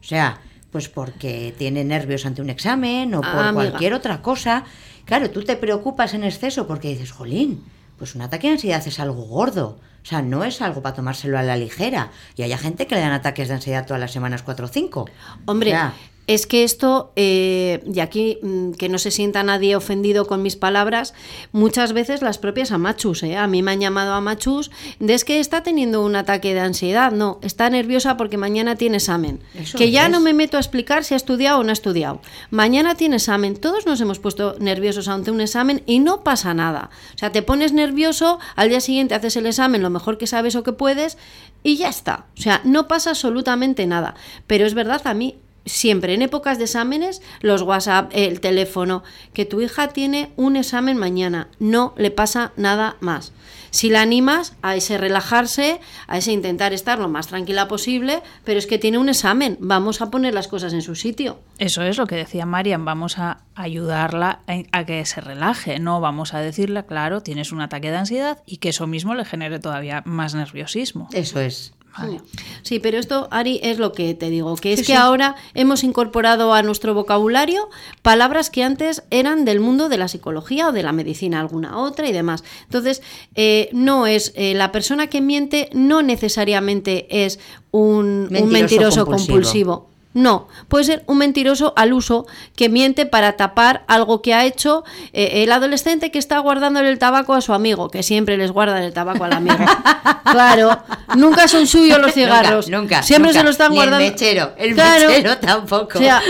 O 0.00 0.04
sea, 0.04 0.40
pues 0.70 0.88
porque 0.88 1.52
tiene 1.58 1.82
nervios 1.84 2.24
ante 2.26 2.40
un 2.42 2.48
examen 2.50 3.12
o 3.14 3.20
por 3.20 3.28
Ah, 3.30 3.48
amiga. 3.48 3.70
cualquier 3.70 3.94
otra 3.94 4.22
cosa. 4.22 4.64
Claro, 5.04 5.30
tú 5.30 5.42
te 5.42 5.56
preocupas 5.56 6.14
en 6.14 6.22
exceso 6.24 6.66
porque 6.68 6.88
dices, 6.88 7.10
jolín, 7.10 7.64
pues 7.98 8.14
un 8.14 8.22
ataque 8.22 8.46
de 8.46 8.52
ansiedad 8.54 8.86
es 8.86 9.00
algo 9.00 9.22
gordo. 9.24 9.80
O 10.02 10.06
sea, 10.06 10.22
no 10.22 10.44
es 10.44 10.62
algo 10.62 10.80
para 10.80 10.94
tomárselo 10.94 11.36
a 11.38 11.42
la 11.42 11.56
ligera. 11.56 12.10
Y 12.36 12.42
hay 12.42 12.56
gente 12.56 12.86
que 12.86 12.94
le 12.94 13.00
dan 13.02 13.12
ataques 13.12 13.48
de 13.48 13.54
ansiedad 13.54 13.84
todas 13.84 14.00
las 14.00 14.12
semanas, 14.12 14.42
cuatro 14.42 14.66
o 14.66 14.68
cinco. 14.68 15.06
Hombre, 15.44 15.70
O 15.70 15.74
sea, 15.74 15.92
es 16.30 16.46
que 16.46 16.62
esto, 16.62 17.12
eh, 17.16 17.82
y 17.92 17.98
aquí 17.98 18.38
mm, 18.40 18.74
que 18.74 18.88
no 18.88 18.98
se 18.98 19.10
sienta 19.10 19.42
nadie 19.42 19.74
ofendido 19.74 20.28
con 20.28 20.42
mis 20.42 20.54
palabras, 20.54 21.12
muchas 21.50 21.92
veces 21.92 22.22
las 22.22 22.38
propias 22.38 22.70
amachus, 22.70 23.24
¿eh? 23.24 23.36
a 23.36 23.48
mí 23.48 23.64
me 23.64 23.72
han 23.72 23.80
llamado 23.80 24.14
amachus, 24.14 24.70
de 25.00 25.14
es 25.14 25.24
que 25.24 25.40
está 25.40 25.64
teniendo 25.64 26.04
un 26.04 26.14
ataque 26.14 26.54
de 26.54 26.60
ansiedad, 26.60 27.10
no, 27.10 27.40
está 27.42 27.68
nerviosa 27.68 28.16
porque 28.16 28.36
mañana 28.36 28.76
tiene 28.76 28.98
examen. 28.98 29.40
Eso 29.56 29.76
que 29.76 29.90
ya 29.90 30.04
es. 30.04 30.12
no 30.12 30.20
me 30.20 30.32
meto 30.32 30.56
a 30.56 30.60
explicar 30.60 31.02
si 31.02 31.14
ha 31.14 31.16
estudiado 31.16 31.58
o 31.58 31.64
no 31.64 31.70
ha 31.70 31.72
estudiado. 31.72 32.20
Mañana 32.50 32.94
tiene 32.94 33.16
examen, 33.16 33.56
todos 33.56 33.84
nos 33.84 34.00
hemos 34.00 34.20
puesto 34.20 34.54
nerviosos 34.60 35.08
ante 35.08 35.32
un 35.32 35.40
examen 35.40 35.82
y 35.84 35.98
no 35.98 36.22
pasa 36.22 36.54
nada. 36.54 36.90
O 37.12 37.18
sea, 37.18 37.32
te 37.32 37.42
pones 37.42 37.72
nervioso, 37.72 38.38
al 38.54 38.68
día 38.68 38.80
siguiente 38.80 39.16
haces 39.16 39.34
el 39.34 39.46
examen 39.46 39.82
lo 39.82 39.90
mejor 39.90 40.16
que 40.16 40.28
sabes 40.28 40.54
o 40.54 40.62
que 40.62 40.72
puedes 40.72 41.18
y 41.64 41.76
ya 41.76 41.88
está. 41.88 42.26
O 42.38 42.40
sea, 42.40 42.60
no 42.62 42.86
pasa 42.86 43.10
absolutamente 43.10 43.84
nada. 43.88 44.14
Pero 44.46 44.64
es 44.64 44.74
verdad, 44.74 45.02
a 45.06 45.14
mí 45.14 45.34
siempre 45.66 46.14
en 46.14 46.22
épocas 46.22 46.58
de 46.58 46.64
exámenes, 46.64 47.22
los 47.40 47.62
WhatsApp, 47.62 48.10
el 48.14 48.40
teléfono, 48.40 49.02
que 49.32 49.44
tu 49.44 49.60
hija 49.60 49.88
tiene 49.88 50.30
un 50.36 50.56
examen 50.56 50.96
mañana, 50.96 51.48
no 51.58 51.94
le 51.96 52.10
pasa 52.10 52.52
nada 52.56 52.96
más. 53.00 53.32
Si 53.70 53.88
la 53.88 54.02
animas 54.02 54.54
a 54.62 54.74
ese 54.74 54.98
relajarse, 54.98 55.80
a 56.08 56.18
ese 56.18 56.32
intentar 56.32 56.72
estar 56.72 56.98
lo 56.98 57.08
más 57.08 57.28
tranquila 57.28 57.68
posible, 57.68 58.20
pero 58.44 58.58
es 58.58 58.66
que 58.66 58.78
tiene 58.78 58.98
un 58.98 59.08
examen, 59.08 59.56
vamos 59.60 60.00
a 60.00 60.10
poner 60.10 60.34
las 60.34 60.48
cosas 60.48 60.72
en 60.72 60.82
su 60.82 60.96
sitio. 60.96 61.38
Eso 61.58 61.82
es 61.82 61.96
lo 61.96 62.06
que 62.06 62.16
decía 62.16 62.46
Marian, 62.46 62.84
vamos 62.84 63.18
a 63.18 63.42
ayudarla 63.54 64.40
a, 64.48 64.78
a 64.78 64.84
que 64.84 65.04
se 65.06 65.20
relaje, 65.20 65.78
no 65.78 66.00
vamos 66.00 66.34
a 66.34 66.40
decirle, 66.40 66.84
claro, 66.84 67.22
tienes 67.22 67.52
un 67.52 67.60
ataque 67.60 67.90
de 67.90 67.98
ansiedad 67.98 68.42
y 68.44 68.56
que 68.56 68.70
eso 68.70 68.88
mismo 68.88 69.14
le 69.14 69.24
genere 69.24 69.60
todavía 69.60 70.02
más 70.04 70.34
nerviosismo. 70.34 71.08
eso 71.12 71.40
es. 71.40 71.72
Vale. 71.98 72.20
Sí, 72.62 72.78
pero 72.78 72.98
esto, 72.98 73.26
Ari, 73.30 73.58
es 73.62 73.78
lo 73.78 73.92
que 73.92 74.14
te 74.14 74.30
digo, 74.30 74.54
que 74.56 74.72
es 74.72 74.80
Sí, 74.80 74.86
que 74.86 74.92
sí. 74.92 74.98
ahora 74.98 75.34
hemos 75.54 75.82
incorporado 75.84 76.54
a 76.54 76.62
nuestro 76.62 76.94
vocabulario 76.94 77.68
palabras 78.02 78.48
que 78.48 78.62
antes 78.62 79.02
eran 79.10 79.44
del 79.44 79.60
mundo 79.60 79.88
de 79.88 79.98
la 79.98 80.08
psicología 80.08 80.68
o 80.68 80.72
de 80.72 80.82
la 80.82 80.92
medicina, 80.92 81.40
alguna 81.40 81.78
otra 81.78 82.08
y 82.08 82.12
demás. 82.12 82.44
Entonces, 82.64 83.02
eh, 83.34 83.68
no 83.72 84.06
es, 84.06 84.32
eh, 84.36 84.54
la 84.54 84.70
persona 84.72 85.08
que 85.08 85.20
miente 85.20 85.68
no 85.72 86.00
necesariamente 86.02 87.24
es 87.24 87.38
un 87.72 87.80
un 87.80 88.28
mentiroso, 88.30 88.50
Mentiroso 88.52 89.04
compulsivo. 89.06 89.26
compulsivo. 89.34 89.89
No, 90.12 90.48
puede 90.66 90.82
ser 90.84 91.04
un 91.06 91.18
mentiroso 91.18 91.72
al 91.76 91.92
uso 91.92 92.26
que 92.56 92.68
miente 92.68 93.06
para 93.06 93.36
tapar 93.36 93.84
algo 93.86 94.22
que 94.22 94.34
ha 94.34 94.44
hecho 94.44 94.82
eh, 95.12 95.44
el 95.44 95.52
adolescente 95.52 96.10
que 96.10 96.18
está 96.18 96.38
guardándole 96.40 96.88
el 96.90 96.98
tabaco 96.98 97.32
a 97.32 97.40
su 97.40 97.52
amigo, 97.54 97.90
que 97.90 98.02
siempre 98.02 98.36
les 98.36 98.50
guardan 98.50 98.82
el 98.82 98.92
tabaco 98.92 99.22
al 99.22 99.32
amigo. 99.34 99.64
claro, 100.24 100.82
nunca 101.16 101.46
son 101.46 101.68
suyos 101.68 102.00
los 102.00 102.12
cigarros. 102.12 102.66
Nunca, 102.68 102.80
nunca. 102.80 103.02
Siempre 103.04 103.28
nunca. 103.30 103.38
se 103.40 103.44
lo 103.44 103.50
están 103.50 103.70
Ni 103.70 103.76
guardando. 103.76 104.04
El 104.04 104.10
mechero, 104.12 104.52
el 104.58 104.74
Claro. 104.74 105.08
mechero 105.10 105.38
tampoco. 105.38 105.98
O 105.98 106.02
sea, 106.02 106.20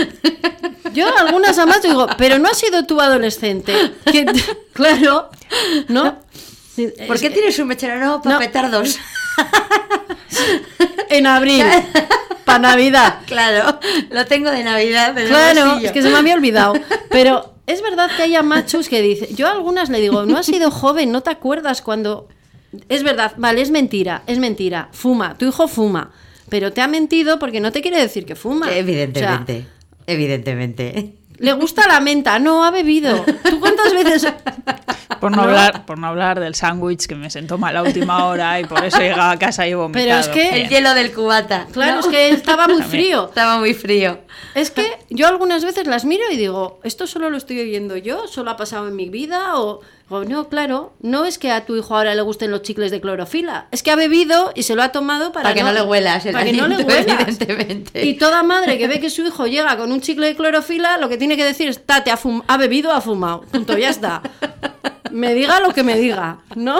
yo 0.93 1.07
algunas 1.17 1.57
amas 1.57 1.81
digo, 1.81 2.05
pero 2.19 2.37
no 2.37 2.49
has 2.49 2.59
sido 2.59 2.85
tu 2.85 3.01
adolescente. 3.01 3.73
Que- 4.11 4.25
claro, 4.73 5.31
¿no? 5.87 6.19
¿Por 7.07 7.19
qué 7.19 7.31
tienes 7.31 7.57
un 7.57 7.67
mechero? 7.67 7.99
No, 7.99 8.21
para 8.21 8.35
No. 8.35 8.39
petardos. 8.39 8.99
En 11.09 11.27
abril, 11.27 11.63
para 12.45 12.59
Navidad. 12.59 13.19
claro, 13.25 13.79
lo 14.11 14.25
tengo 14.25 14.49
de 14.49 14.63
Navidad. 14.63 15.17
el 15.17 15.27
Claro, 15.27 15.77
es 15.83 15.91
que 15.91 16.01
se 16.01 16.09
me 16.09 16.17
había 16.17 16.35
olvidado. 16.35 16.73
Pero 17.09 17.53
es 17.67 17.81
verdad 17.81 18.09
que 18.15 18.23
hay 18.23 18.41
machos 18.43 18.87
que 18.87 19.01
dicen, 19.01 19.35
yo 19.35 19.47
a 19.47 19.51
algunas 19.51 19.89
le 19.89 19.99
digo, 19.99 20.25
no 20.25 20.37
has 20.37 20.45
sido 20.45 20.71
joven, 20.71 21.11
no 21.11 21.21
te 21.21 21.29
acuerdas 21.29 21.81
cuando... 21.81 22.29
Es 22.87 23.03
verdad, 23.03 23.33
vale, 23.37 23.61
es 23.61 23.71
mentira, 23.71 24.23
es 24.27 24.39
mentira, 24.39 24.87
fuma, 24.93 25.37
tu 25.37 25.45
hijo 25.45 25.67
fuma, 25.67 26.11
pero 26.47 26.71
te 26.71 26.79
ha 26.79 26.87
mentido 26.87 27.37
porque 27.37 27.59
no 27.59 27.73
te 27.73 27.81
quiere 27.81 27.99
decir 27.99 28.25
que 28.25 28.35
fuma. 28.35 28.73
Evidentemente, 28.73 29.53
O 29.53 30.05
sea, 30.05 30.13
evidentemente. 30.13 31.20
Le 31.37 31.53
gusta 31.53 31.87
la 31.87 31.99
menta, 31.99 32.39
no, 32.39 32.63
ha 32.63 32.71
bebido. 32.71 33.23
¿Tú 33.23 33.59
cuántas 33.59 33.93
veces... 33.93 34.27
Por 35.19 35.35
no, 35.35 35.43
hablar, 35.43 35.85
por 35.85 35.99
no 35.99 36.07
hablar 36.07 36.39
del 36.39 36.55
sándwich 36.55 37.05
que 37.05 37.13
me 37.13 37.29
sentó 37.29 37.59
mal 37.59 37.77
a 37.77 37.83
última 37.83 38.25
hora 38.25 38.59
y 38.59 38.63
por 38.65 38.83
eso 38.83 38.97
llegaba 38.97 39.29
a 39.31 39.37
casa 39.37 39.67
y 39.67 39.71
he 39.71 39.75
vomitado. 39.75 40.03
Pero 40.07 40.19
es 40.19 40.27
que- 40.29 40.61
El 40.63 40.69
hielo 40.69 40.95
del 40.95 41.13
cubata. 41.13 41.67
Claro, 41.71 41.95
¿no? 41.95 41.99
es 41.99 42.07
que 42.07 42.29
estaba 42.31 42.67
muy 42.67 42.79
También. 42.81 42.89
frío. 43.03 43.25
Estaba 43.29 43.59
muy 43.59 43.73
frío. 43.75 44.19
Es 44.55 44.71
que 44.71 44.97
yo 45.11 45.27
algunas 45.27 45.63
veces 45.63 45.85
las 45.85 46.05
miro 46.05 46.23
y 46.31 46.37
digo, 46.37 46.79
¿esto 46.83 47.05
solo 47.05 47.29
lo 47.29 47.37
estoy 47.37 47.59
oyendo 47.59 47.97
yo? 47.97 48.27
¿Solo 48.27 48.49
ha 48.49 48.57
pasado 48.57 48.87
en 48.87 48.95
mi 48.95 49.09
vida? 49.09 49.59
O, 49.59 49.81
o 50.11 50.23
no, 50.25 50.49
claro, 50.49 50.93
no 51.01 51.25
es 51.25 51.37
que 51.37 51.51
a 51.51 51.65
tu 51.65 51.75
hijo 51.75 51.95
ahora 51.95 52.13
le 52.15 52.21
gusten 52.21 52.51
los 52.51 52.61
chicles 52.61 52.91
de 52.91 53.01
clorofila, 53.01 53.67
es 53.71 53.83
que 53.83 53.91
ha 53.91 53.95
bebido 53.95 54.51
y 54.55 54.63
se 54.63 54.75
lo 54.75 54.83
ha 54.83 54.89
tomado 54.91 55.31
para, 55.31 55.43
Para 55.43 55.55
que 55.55 55.63
no 55.63 55.71
le 55.71 55.81
huelas 55.81 56.25
el 56.25 56.33
para 56.33 56.45
que 56.45 56.53
no 56.53 56.67
le 56.67 56.77
huelas. 56.83 57.05
evidentemente. 57.41 58.05
Y 58.05 58.15
toda 58.15 58.43
madre 58.43 58.77
que 58.77 58.87
ve 58.87 58.99
que 58.99 59.09
su 59.09 59.21
hijo 59.25 59.47
llega 59.47 59.77
con 59.77 59.91
un 59.91 60.01
chicle 60.01 60.27
de 60.27 60.35
clorofila, 60.35 60.97
lo 60.97 61.09
que 61.09 61.17
tiene 61.17 61.37
que 61.37 61.45
decir 61.45 61.69
es, 61.69 61.85
tate, 61.85 62.11
ha, 62.11 62.19
ha 62.47 62.57
bebido, 62.57 62.91
ha 62.91 63.01
fumado. 63.01 63.41
Punto, 63.51 63.77
ya 63.77 63.89
está. 63.89 64.21
Me 65.11 65.33
diga 65.33 65.59
lo 65.59 65.73
que 65.73 65.83
me 65.83 65.97
diga, 65.97 66.39
¿no? 66.55 66.79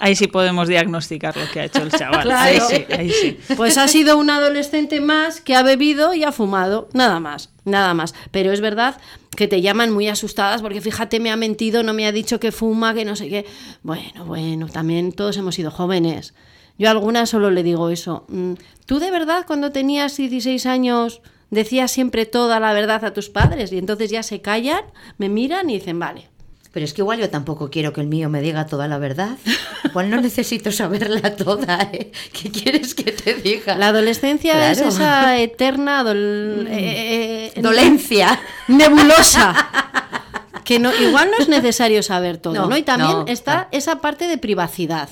Ahí 0.00 0.16
sí 0.16 0.26
podemos 0.28 0.66
diagnosticar 0.66 1.36
lo 1.36 1.50
que 1.50 1.60
ha 1.60 1.64
hecho 1.64 1.82
el 1.82 1.90
chaval. 1.90 2.22
Claro. 2.22 2.40
Ahí 2.40 2.60
sí, 2.60 2.86
ahí 2.90 3.10
sí. 3.10 3.38
Pues 3.56 3.76
ha 3.76 3.86
sido 3.86 4.16
un 4.16 4.30
adolescente 4.30 5.00
más 5.00 5.40
que 5.40 5.54
ha 5.54 5.62
bebido 5.62 6.14
y 6.14 6.24
ha 6.24 6.32
fumado, 6.32 6.88
nada 6.94 7.20
más, 7.20 7.50
nada 7.64 7.92
más. 7.92 8.14
Pero 8.30 8.52
es 8.52 8.60
verdad 8.60 8.96
que 9.36 9.46
te 9.46 9.60
llaman 9.60 9.92
muy 9.92 10.08
asustadas 10.08 10.62
porque 10.62 10.80
fíjate, 10.80 11.20
me 11.20 11.30
ha 11.30 11.36
mentido, 11.36 11.82
no 11.82 11.92
me 11.92 12.06
ha 12.06 12.12
dicho 12.12 12.40
que 12.40 12.52
fuma, 12.52 12.94
que 12.94 13.04
no 13.04 13.14
sé 13.14 13.28
qué. 13.28 13.46
Bueno, 13.82 14.24
bueno, 14.24 14.68
también 14.68 15.12
todos 15.12 15.36
hemos 15.36 15.54
sido 15.54 15.70
jóvenes. 15.70 16.34
Yo 16.78 16.88
a 16.88 16.92
algunas 16.92 17.28
solo 17.28 17.50
le 17.50 17.62
digo 17.62 17.90
eso. 17.90 18.24
Mm, 18.28 18.54
¿Tú 18.86 19.00
de 19.00 19.10
verdad 19.10 19.44
cuando 19.46 19.70
tenías 19.70 20.16
16 20.16 20.64
años 20.64 21.20
decías 21.50 21.90
siempre 21.90 22.26
toda 22.26 22.58
la 22.60 22.72
verdad 22.72 23.04
a 23.04 23.12
tus 23.12 23.28
padres 23.28 23.72
y 23.72 23.78
entonces 23.78 24.10
ya 24.10 24.22
se 24.22 24.40
callan, 24.40 24.84
me 25.18 25.28
miran 25.28 25.68
y 25.68 25.74
dicen, 25.74 25.98
vale. 25.98 26.28
Pero 26.72 26.84
es 26.84 26.94
que 26.94 27.00
igual 27.02 27.18
yo 27.18 27.28
tampoco 27.30 27.68
quiero 27.68 27.92
que 27.92 28.00
el 28.00 28.06
mío 28.06 28.28
me 28.28 28.40
diga 28.40 28.66
toda 28.66 28.86
la 28.86 28.98
verdad. 28.98 29.36
Igual 29.84 30.08
no 30.08 30.20
necesito 30.20 30.70
saberla 30.70 31.34
toda. 31.34 31.82
¿eh? 31.92 32.12
¿Qué 32.32 32.50
quieres 32.50 32.94
que 32.94 33.10
te 33.10 33.34
diga? 33.34 33.76
La 33.76 33.88
adolescencia 33.88 34.70
es 34.70 34.80
esa 34.80 35.36
eterna 35.38 36.04
dol- 36.04 36.66
eh, 36.68 37.52
eh, 37.56 37.60
Dolencia. 37.60 38.40
nebulosa. 38.68 39.54
Que 40.64 40.78
no, 40.78 40.94
igual 40.94 41.30
no 41.32 41.38
es 41.42 41.48
necesario 41.48 42.00
saber 42.00 42.36
todo, 42.38 42.54
¿no? 42.54 42.66
No, 42.68 42.76
Y 42.76 42.82
también 42.84 43.10
no, 43.10 43.24
está 43.26 43.66
esa 43.72 44.00
parte 44.00 44.28
de 44.28 44.38
privacidad. 44.38 45.08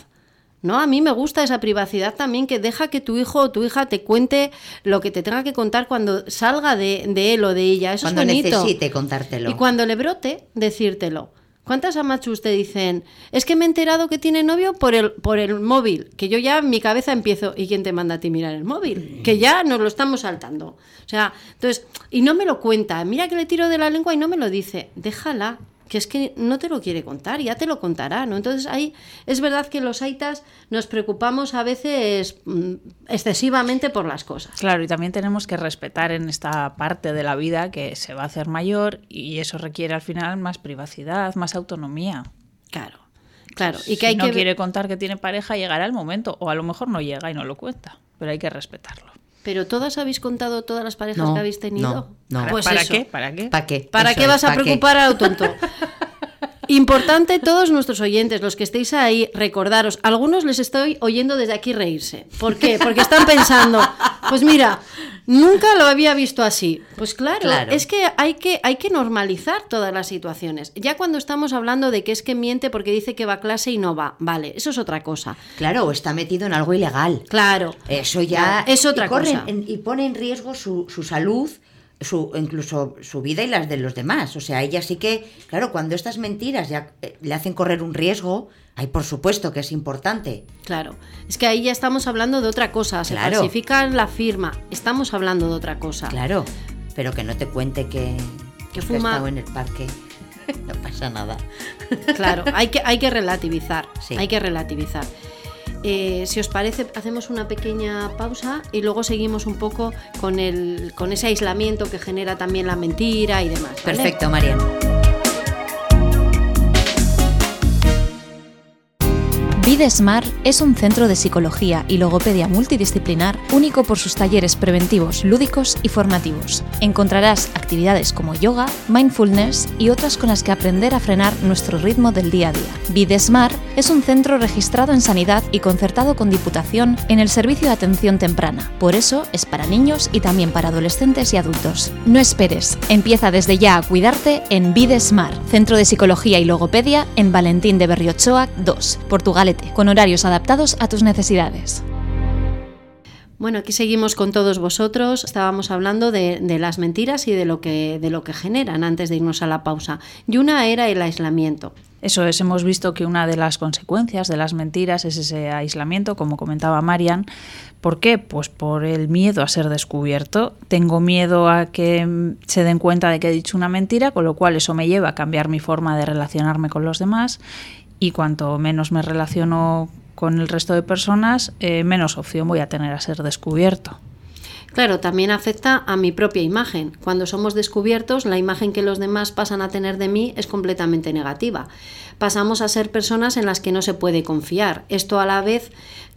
¿no? 0.63 0.79
A 0.79 0.87
mí 0.87 1.01
me 1.01 1.11
gusta 1.11 1.43
esa 1.43 1.59
privacidad 1.59 2.15
también, 2.15 2.47
que 2.47 2.61
deja 2.61 2.89
que 2.89 3.01
tu 3.01 3.17
hijo 3.17 3.41
o 3.41 3.51
tu 3.51 3.65
hija 3.65 3.87
te 3.87 4.03
cuente 4.05 4.53
lo 4.85 5.01
que 5.01 5.11
te 5.11 5.25
tenga 5.25 5.43
que 5.43 5.53
contar 5.53 5.89
cuando 5.89 6.23
salga 6.31 6.77
de, 6.77 7.07
de 7.09 7.35
él 7.35 7.43
o 7.43 7.55
de 7.55 7.63
ella. 7.63 7.93
Eso 7.95 8.05
Cuando 8.07 8.23
es 8.23 8.29
bonito. 8.29 8.49
necesite 8.51 8.91
contártelo. 8.93 9.51
Y 9.51 9.55
cuando 9.55 9.85
le 9.85 9.97
brote, 9.97 10.45
decírtelo. 10.55 11.33
¿Cuántas 11.69 11.99
amachus 11.99 12.41
te 12.41 12.49
dicen, 12.49 13.05
es 13.31 13.45
que 13.45 13.55
me 13.55 13.67
he 13.67 13.69
enterado 13.69 14.09
que 14.09 14.17
tiene 14.17 14.43
novio 14.43 14.73
por 14.73 14.95
el, 14.95 15.13
por 15.13 15.39
el 15.39 15.61
móvil? 15.61 16.09
Que 16.17 16.31
yo 16.31 16.39
ya 16.39 16.61
en 16.61 16.71
mi 16.71 16.81
cabeza 16.81 17.13
empiezo, 17.13 17.53
¿y 17.59 17.69
quién 17.69 17.83
te 17.83 17.93
manda 17.93 18.15
a 18.15 18.21
ti 18.21 18.31
mirar 18.31 18.55
el 18.55 18.65
móvil? 18.65 19.21
Que 19.23 19.37
ya 19.37 19.63
nos 19.65 19.79
lo 19.79 19.87
estamos 19.87 20.21
saltando. 20.21 20.69
O 20.69 21.09
sea, 21.09 21.35
entonces, 21.53 21.87
y 22.09 22.23
no 22.23 22.33
me 22.33 22.47
lo 22.47 22.59
cuenta. 22.59 23.05
Mira 23.05 23.29
que 23.29 23.37
le 23.37 23.45
tiro 23.45 23.69
de 23.69 23.77
la 23.77 23.91
lengua 23.91 24.15
y 24.15 24.17
no 24.17 24.29
me 24.29 24.39
lo 24.39 24.49
dice. 24.49 24.89
Déjala, 24.95 25.59
que 25.89 25.99
es 25.99 26.07
que 26.07 26.35
no 26.37 26.59
te 26.59 26.69
lo 26.69 26.81
quiere 26.81 27.03
contar, 27.03 27.41
ya 27.41 27.57
te 27.57 27.67
lo 27.67 27.81
contará, 27.81 28.27
¿no? 28.27 28.37
Entonces 28.37 28.67
ahí 28.67 28.95
es 29.27 29.41
verdad 29.41 29.67
que 29.67 29.81
los 29.81 30.03
aitas 30.03 30.45
nos 30.71 30.87
preocupamos 30.87 31.55
a 31.55 31.63
veces 31.63 32.37
mm, 32.45 32.75
excesivamente 33.09 33.91
por 33.91 34.05
las 34.05 34.25
cosas. 34.25 34.61
Claro, 34.61 34.83
y 34.83 34.87
también 34.87 35.13
tenemos 35.13 35.47
que 35.47 35.57
respetar 35.57 36.13
en 36.13 36.29
esta 36.29 36.77
parte 36.77 37.13
de 37.13 37.23
la 37.23 37.37
vida 37.37 37.71
que 37.71 37.97
se 37.97 38.15
va 38.15 38.23
a 38.23 38.27
hacer 38.27 38.49
mayor 38.49 39.01
y 39.09 39.39
eso 39.39 39.59
requiere 39.59 39.95
al 39.95 40.03
final 40.03 40.37
más 40.37 40.59
privacidad, 40.59 41.35
más 41.35 41.55
autonomía. 41.55 42.25
Claro, 42.71 42.99
claro. 43.55 43.79
Y 43.87 43.97
que 43.97 44.01
si 44.01 44.07
hay 44.07 44.17
no 44.17 44.27
que 44.27 44.33
quiere 44.33 44.57
contar 44.57 44.89
que 44.89 44.97
tiene 44.97 45.17
pareja, 45.17 45.57
llegará 45.57 45.87
el 45.87 45.93
momento, 45.93 46.37
o 46.41 46.51
a 46.51 46.55
lo 46.55 46.63
mejor 46.63 46.89
no 46.89 47.01
llega 47.01 47.31
y 47.31 47.35
no 47.35 47.45
lo 47.45 47.57
cuenta, 47.57 47.99
pero 48.19 48.31
hay 48.31 48.39
que 48.39 48.51
respetarlo. 48.51 49.18
Pero 49.49 49.67
todas 49.67 49.97
habéis 49.97 50.21
contado 50.21 50.61
todas 50.61 50.85
las 50.85 50.97
parejas 50.97 51.25
No, 51.27 51.33
que 51.33 51.41
habéis 51.41 51.59
tenido. 51.59 51.89
no, 51.91 52.17
no. 52.29 52.41
¿Para, 52.41 52.51
Pues 52.53 52.67
¿para 52.67 52.83
eso. 52.83 52.93
qué? 52.93 53.07
¿Para 53.07 53.35
qué? 53.35 53.45
¿Para 53.49 53.65
qué? 53.67 53.89
¿Para 53.91 54.11
Eso 54.11 54.19
qué 54.19 54.25
es, 54.25 54.29
vas 54.29 54.45
a 54.45 54.53
preocupar 54.53 54.99
a 54.99 55.09
lo 55.09 55.17
tonto? 55.17 55.47
Importante 56.69 57.39
todos 57.39 57.71
nuestros 57.71 58.01
oyentes, 58.01 58.43
los 58.43 58.55
que 58.55 58.65
estéis 58.65 58.93
ahí, 58.93 59.31
recordaros, 59.35 59.99
algunos 60.03 60.45
les 60.45 60.59
estoy 60.59 60.99
oyendo 61.01 61.37
desde 61.37 61.55
aquí 61.55 61.73
reírse. 61.73 62.27
¿Por 62.39 62.57
qué? 62.57 62.79
Porque 62.83 63.01
están 63.01 63.25
pensando, 63.27 63.81
pues 64.29 64.43
mira, 64.43 64.81
nunca 65.27 65.75
lo 65.77 65.85
había 65.87 66.13
visto 66.15 66.43
así. 66.43 66.83
Pues 66.97 67.15
claro, 67.15 67.41
Claro. 67.41 67.73
es 67.73 67.87
que 67.87 68.07
hay, 68.19 68.35
que 68.35 68.61
hay 68.63 68.77
que 68.77 68.91
normalizar 68.91 69.63
todas 69.69 69.93
las 69.95 70.09
situaciones. 70.09 70.73
Ya 70.75 70.97
cuando 70.99 71.17
estamos 71.17 71.55
hablando 71.55 71.91
de 71.91 72.05
que 72.05 72.13
es 72.13 72.23
que 72.23 72.35
miente 72.35 72.69
porque 72.69 72.93
dice 72.93 73.15
que 73.15 73.25
va 73.25 73.35
a 73.35 73.41
clase 73.41 73.71
y 73.71 73.79
no 73.79 73.95
va, 73.95 74.17
vale, 74.19 74.53
eso 74.57 74.69
es 74.71 74.77
otra 74.79 75.03
cosa. 75.03 75.37
Claro, 75.57 75.85
o 75.85 75.91
está 75.91 76.13
metido 76.13 76.45
en 76.47 76.53
algo 76.53 76.75
ilegal. 76.75 77.23
Claro. 77.29 77.75
Eso 77.89 78.21
ya 78.21 78.63
Es 78.67 78.85
otra 78.85 79.07
y 79.07 79.09
corren 79.09 79.39
cosa. 79.41 79.45
en- 79.51 79.65
y 79.67 79.79
pone 79.79 80.05
en 80.05 80.15
riesgo 80.15 80.55
su, 80.55 80.87
su 80.89 81.03
salud, 81.03 81.51
su, 82.01 82.31
incluso 82.35 82.97
su 83.03 83.23
vida 83.23 83.43
y 83.43 83.47
las 83.49 83.69
de 83.69 83.77
los 83.77 83.95
demás. 83.95 84.37
O 84.37 84.41
sea, 84.41 84.63
ella 84.63 84.83
sí 84.83 84.97
que, 84.97 85.31
claro, 85.49 85.73
cuando 85.73 85.95
estas 85.95 86.19
mentiras 86.19 86.69
ya 86.69 86.93
eh, 87.03 87.17
le 87.21 87.35
hacen 87.35 87.55
correr 87.55 87.83
un 87.83 87.95
riesgo, 87.95 88.49
ay, 88.77 88.87
por 88.89 89.05
supuesto 89.05 89.53
que 89.53 89.61
es 89.61 89.73
importante. 89.73 90.45
Claro, 90.65 90.95
es 91.29 91.39
que 91.39 91.47
ahí 91.47 91.63
ya 91.63 91.73
estamos 91.73 92.07
haando 92.07 92.41
de 92.41 92.49
otra 92.49 92.71
cosa, 92.73 93.03
se 93.05 93.15
Claro. 93.15 93.51
la 93.93 94.07
firma, 94.07 94.53
estamos 94.71 95.13
hablando 95.15 95.49
de 95.49 95.55
otra 95.55 95.79
cosa. 95.79 96.09
Claro, 96.09 96.45
pero 96.95 97.13
que 97.13 97.25
no 97.25 97.37
te 97.37 97.47
cuente 97.47 97.87
que, 97.89 98.17
Que 98.73 98.83
fuma. 98.83 99.11
estado 99.11 99.29
en 99.29 99.39
el 99.39 99.45
parque. 99.45 99.87
No 100.67 100.73
pasa 100.81 101.11
nada. 101.11 101.37
Claro, 102.17 102.43
hay 102.55 102.69
que, 102.69 102.81
hay 102.83 102.99
que 102.99 103.11
relativizar. 103.11 103.87
Sí. 104.01 104.17
Hay 104.17 104.29
que 104.29 104.41
relativizar. 104.41 105.05
Eh, 105.83 106.25
si 106.27 106.41
os 106.41 106.49
parece, 106.49 106.87
hacemos 106.95 107.31
una 107.31 107.49
pequeña 107.49 108.11
pausa 108.17 108.63
y 108.73 108.83
luego 108.83 109.03
seguimos 109.05 109.47
un 109.47 109.57
poco 109.57 109.93
con, 110.21 110.39
el, 110.39 110.93
con 110.95 111.13
ese 111.13 111.29
aislamiento 111.29 111.91
que 111.91 111.99
genera 111.99 112.37
también 112.37 112.67
la 112.67 112.77
mentira 112.77 113.43
y 113.43 113.49
demás. 113.49 113.81
Perfecto, 113.85 114.29
Marian. 114.29 114.59
Videsmar 119.69 120.25
es 120.45 120.63
un 120.63 120.75
centro 120.75 121.09
de 121.09 121.15
psicología 121.15 121.85
y 121.89 121.99
logopedia 121.99 122.49
multidisciplinar 122.49 123.39
único 123.53 123.85
por 123.85 123.99
sus 123.99 124.15
talleres 124.15 124.57
preventivos, 124.57 125.25
lúdicos 125.27 125.77
y 125.83 125.91
formativos. 125.91 126.65
Encontrarás 126.81 127.51
actividades 127.53 128.15
como 128.15 128.35
yoga, 128.35 128.65
mindfulness 128.89 129.69
y 129.79 129.91
otras 129.91 130.17
con 130.17 130.31
las 130.31 130.43
que 130.43 130.53
aprender 130.53 130.95
a 130.95 131.01
frenar 131.01 131.35
nuestro 131.43 131.77
ritmo 131.77 132.13
del 132.13 132.31
día 132.31 132.49
a 132.49 132.53
día. 132.53 132.63
Videsmar 132.95 133.53
es 133.77 133.91
un 133.91 134.03
centro 134.03 134.39
registrado 134.39 134.95
en 134.95 135.03
sanidad 135.03 135.45
y 135.53 135.61
concertado 135.61 136.17
con 136.17 136.31
Diputación 136.31 136.97
en 137.11 137.19
el 137.19 137.29
servicio 137.29 137.67
de 137.67 137.75
atención 137.75 138.19
temprana. 138.19 138.73
Por 138.79 138.95
eso 138.95 139.25
es 139.35 139.45
para 139.45 139.67
niños 139.67 140.09
y 140.13 140.21
también 140.21 140.51
para 140.51 140.71
adolescentes 140.71 141.35
y 141.35 141.37
adultos. 141.37 141.93
No 142.07 142.19
esperes, 142.19 142.79
empieza 142.89 143.31
desde 143.31 143.59
ya 143.59 143.77
a 143.77 143.83
cuidarte 143.83 144.43
en 144.49 144.73
Videsmar, 144.73 145.35
Centro 145.51 145.77
de 145.77 145.85
Psicología 145.85 146.39
y 146.39 146.47
Logopedia 146.47 147.07
en 147.17 147.33
Valentín 147.33 147.77
de 147.77 147.87
Berriochoa 147.87 148.49
2, 148.65 149.01
Con 149.75 149.89
horarios 149.89 150.25
adaptados 150.25 150.77
a 150.81 150.89
tus 150.89 151.03
necesidades. 151.03 151.83
Bueno, 153.39 153.61
aquí 153.61 153.71
seguimos 153.71 154.17
con 154.17 154.33
todos 154.33 154.59
vosotros. 154.59 155.23
Estábamos 155.23 155.71
hablando 155.71 156.11
de, 156.11 156.41
de 156.41 156.59
las 156.59 156.79
mentiras 156.79 157.29
y 157.29 157.33
de 157.33 157.45
lo, 157.45 157.61
que, 157.61 158.01
de 158.01 158.11
lo 158.11 158.25
que 158.25 158.33
generan 158.33 158.83
antes 158.83 159.09
de 159.09 159.17
irnos 159.17 159.43
a 159.43 159.47
la 159.47 159.63
pausa. 159.63 160.01
Y 160.27 160.39
una 160.39 160.67
era 160.67 160.89
el 160.89 161.01
aislamiento. 161.01 161.73
Eso 162.03 162.25
es, 162.27 162.41
hemos 162.41 162.65
visto 162.65 162.95
que 162.95 163.07
una 163.07 163.29
de 163.29 163.37
las 163.37 163.59
consecuencias 163.59 164.27
de 164.27 164.37
las 164.37 164.55
mentiras 164.55 165.05
es 165.05 165.17
ese 165.17 165.51
aislamiento, 165.51 166.17
como 166.17 166.37
comentaba 166.37 166.81
Marian. 166.81 167.27
¿Por 167.81 168.01
qué? 168.01 168.19
Pues 168.19 168.49
por 168.49 168.85
el 168.85 169.07
miedo 169.09 169.43
a 169.43 169.49
ser 169.49 169.69
descubierto. 169.69 170.55
Tengo 170.67 170.99
miedo 170.99 171.49
a 171.49 171.67
que 171.67 172.35
se 172.47 172.65
den 172.65 172.81
cuenta 172.81 173.09
de 173.11 173.21
que 173.21 173.29
he 173.29 173.33
dicho 173.33 173.57
una 173.57 173.69
mentira, 173.69 174.11
con 174.11 174.25
lo 174.25 174.35
cual 174.35 174.57
eso 174.57 174.75
me 174.75 174.89
lleva 174.89 175.11
a 175.11 175.15
cambiar 175.15 175.49
mi 175.49 175.61
forma 175.61 175.97
de 175.97 176.07
relacionarme 176.07 176.71
con 176.71 176.85
los 176.85 176.99
demás 176.99 177.39
y 178.01 178.13
cuanto 178.13 178.59
menos 178.59 178.93
me 178.93 179.03
relaciono 179.03 179.89
con 180.15 180.41
el 180.41 180.49
resto 180.49 180.75
de 180.75 180.83
personas, 180.83 181.53
eh, 181.61 181.85
menos 181.85 182.19
opción 182.19 182.49
voy 182.49 182.61
a 182.61 182.69
tener 182.69 182.93
a 182.93 183.01
ser 183.01 183.23
descubierto. 183.23 183.99
Claro, 184.73 185.01
también 185.01 185.31
afecta 185.31 185.83
a 185.87 185.97
mi 185.97 186.13
propia 186.13 186.43
imagen. 186.43 186.97
Cuando 187.03 187.27
somos 187.27 187.55
descubiertos, 187.55 188.27
la 188.27 188.39
imagen 188.39 188.73
que 188.73 188.83
los 188.83 188.99
demás 188.99 189.33
pasan 189.33 189.63
a 189.63 189.69
tener 189.69 189.99
de 189.99 190.09
mí 190.09 190.35
es 190.37 190.47
completamente 190.47 191.13
negativa. 191.13 191.69
Pasamos 192.19 192.61
a 192.61 192.69
ser 192.69 192.91
personas 192.91 193.37
en 193.37 193.47
las 193.47 193.61
que 193.61 193.73
no 193.73 193.83
se 193.83 193.95
puede 193.95 194.23
confiar. 194.23 194.85
Esto 194.89 195.21
a 195.21 195.27
la 195.27 195.41
vez 195.41 195.71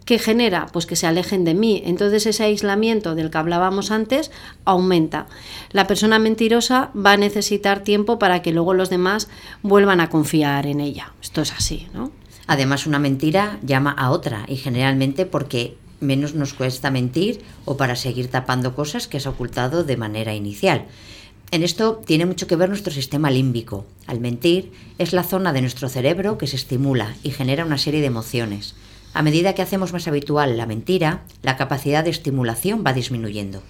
que 0.04 0.18
genera 0.18 0.66
pues 0.72 0.86
que 0.86 0.96
se 0.96 1.06
alejen 1.06 1.44
de 1.44 1.54
mí. 1.54 1.82
Entonces 1.84 2.26
ese 2.26 2.44
aislamiento 2.44 3.14
del 3.14 3.30
que 3.30 3.38
hablábamos 3.38 3.90
antes 3.90 4.30
aumenta. 4.64 5.26
La 5.70 5.86
persona 5.86 6.18
mentirosa 6.18 6.90
va 6.94 7.12
a 7.12 7.16
necesitar 7.16 7.80
tiempo 7.80 8.18
para 8.18 8.42
que 8.42 8.52
luego 8.52 8.74
los 8.74 8.90
demás 8.90 9.28
vuelvan 9.62 10.00
a 10.00 10.10
confiar 10.10 10.66
en 10.66 10.80
ella. 10.80 11.12
Esto 11.22 11.40
es 11.42 11.52
así, 11.52 11.88
¿no? 11.94 12.10
Además, 12.48 12.86
una 12.86 12.98
mentira 12.98 13.58
llama 13.62 13.92
a 13.92 14.10
otra 14.10 14.44
y 14.48 14.56
generalmente 14.56 15.26
porque 15.26 15.76
menos 16.02 16.34
nos 16.34 16.52
cuesta 16.52 16.90
mentir 16.90 17.40
o 17.64 17.76
para 17.76 17.96
seguir 17.96 18.28
tapando 18.28 18.74
cosas 18.74 19.08
que 19.08 19.16
has 19.16 19.26
ocultado 19.26 19.84
de 19.84 19.96
manera 19.96 20.34
inicial. 20.34 20.86
En 21.50 21.62
esto 21.62 22.02
tiene 22.04 22.26
mucho 22.26 22.46
que 22.46 22.56
ver 22.56 22.68
nuestro 22.68 22.92
sistema 22.92 23.30
límbico. 23.30 23.86
Al 24.06 24.20
mentir 24.20 24.72
es 24.98 25.12
la 25.12 25.22
zona 25.22 25.52
de 25.52 25.60
nuestro 25.60 25.88
cerebro 25.88 26.38
que 26.38 26.46
se 26.46 26.56
estimula 26.56 27.14
y 27.22 27.30
genera 27.30 27.64
una 27.64 27.78
serie 27.78 28.00
de 28.00 28.06
emociones. 28.06 28.74
A 29.14 29.22
medida 29.22 29.54
que 29.54 29.62
hacemos 29.62 29.92
más 29.92 30.08
habitual 30.08 30.56
la 30.56 30.66
mentira, 30.66 31.24
la 31.42 31.56
capacidad 31.56 32.04
de 32.04 32.10
estimulación 32.10 32.82
va 32.86 32.94
disminuyendo. 32.94 33.62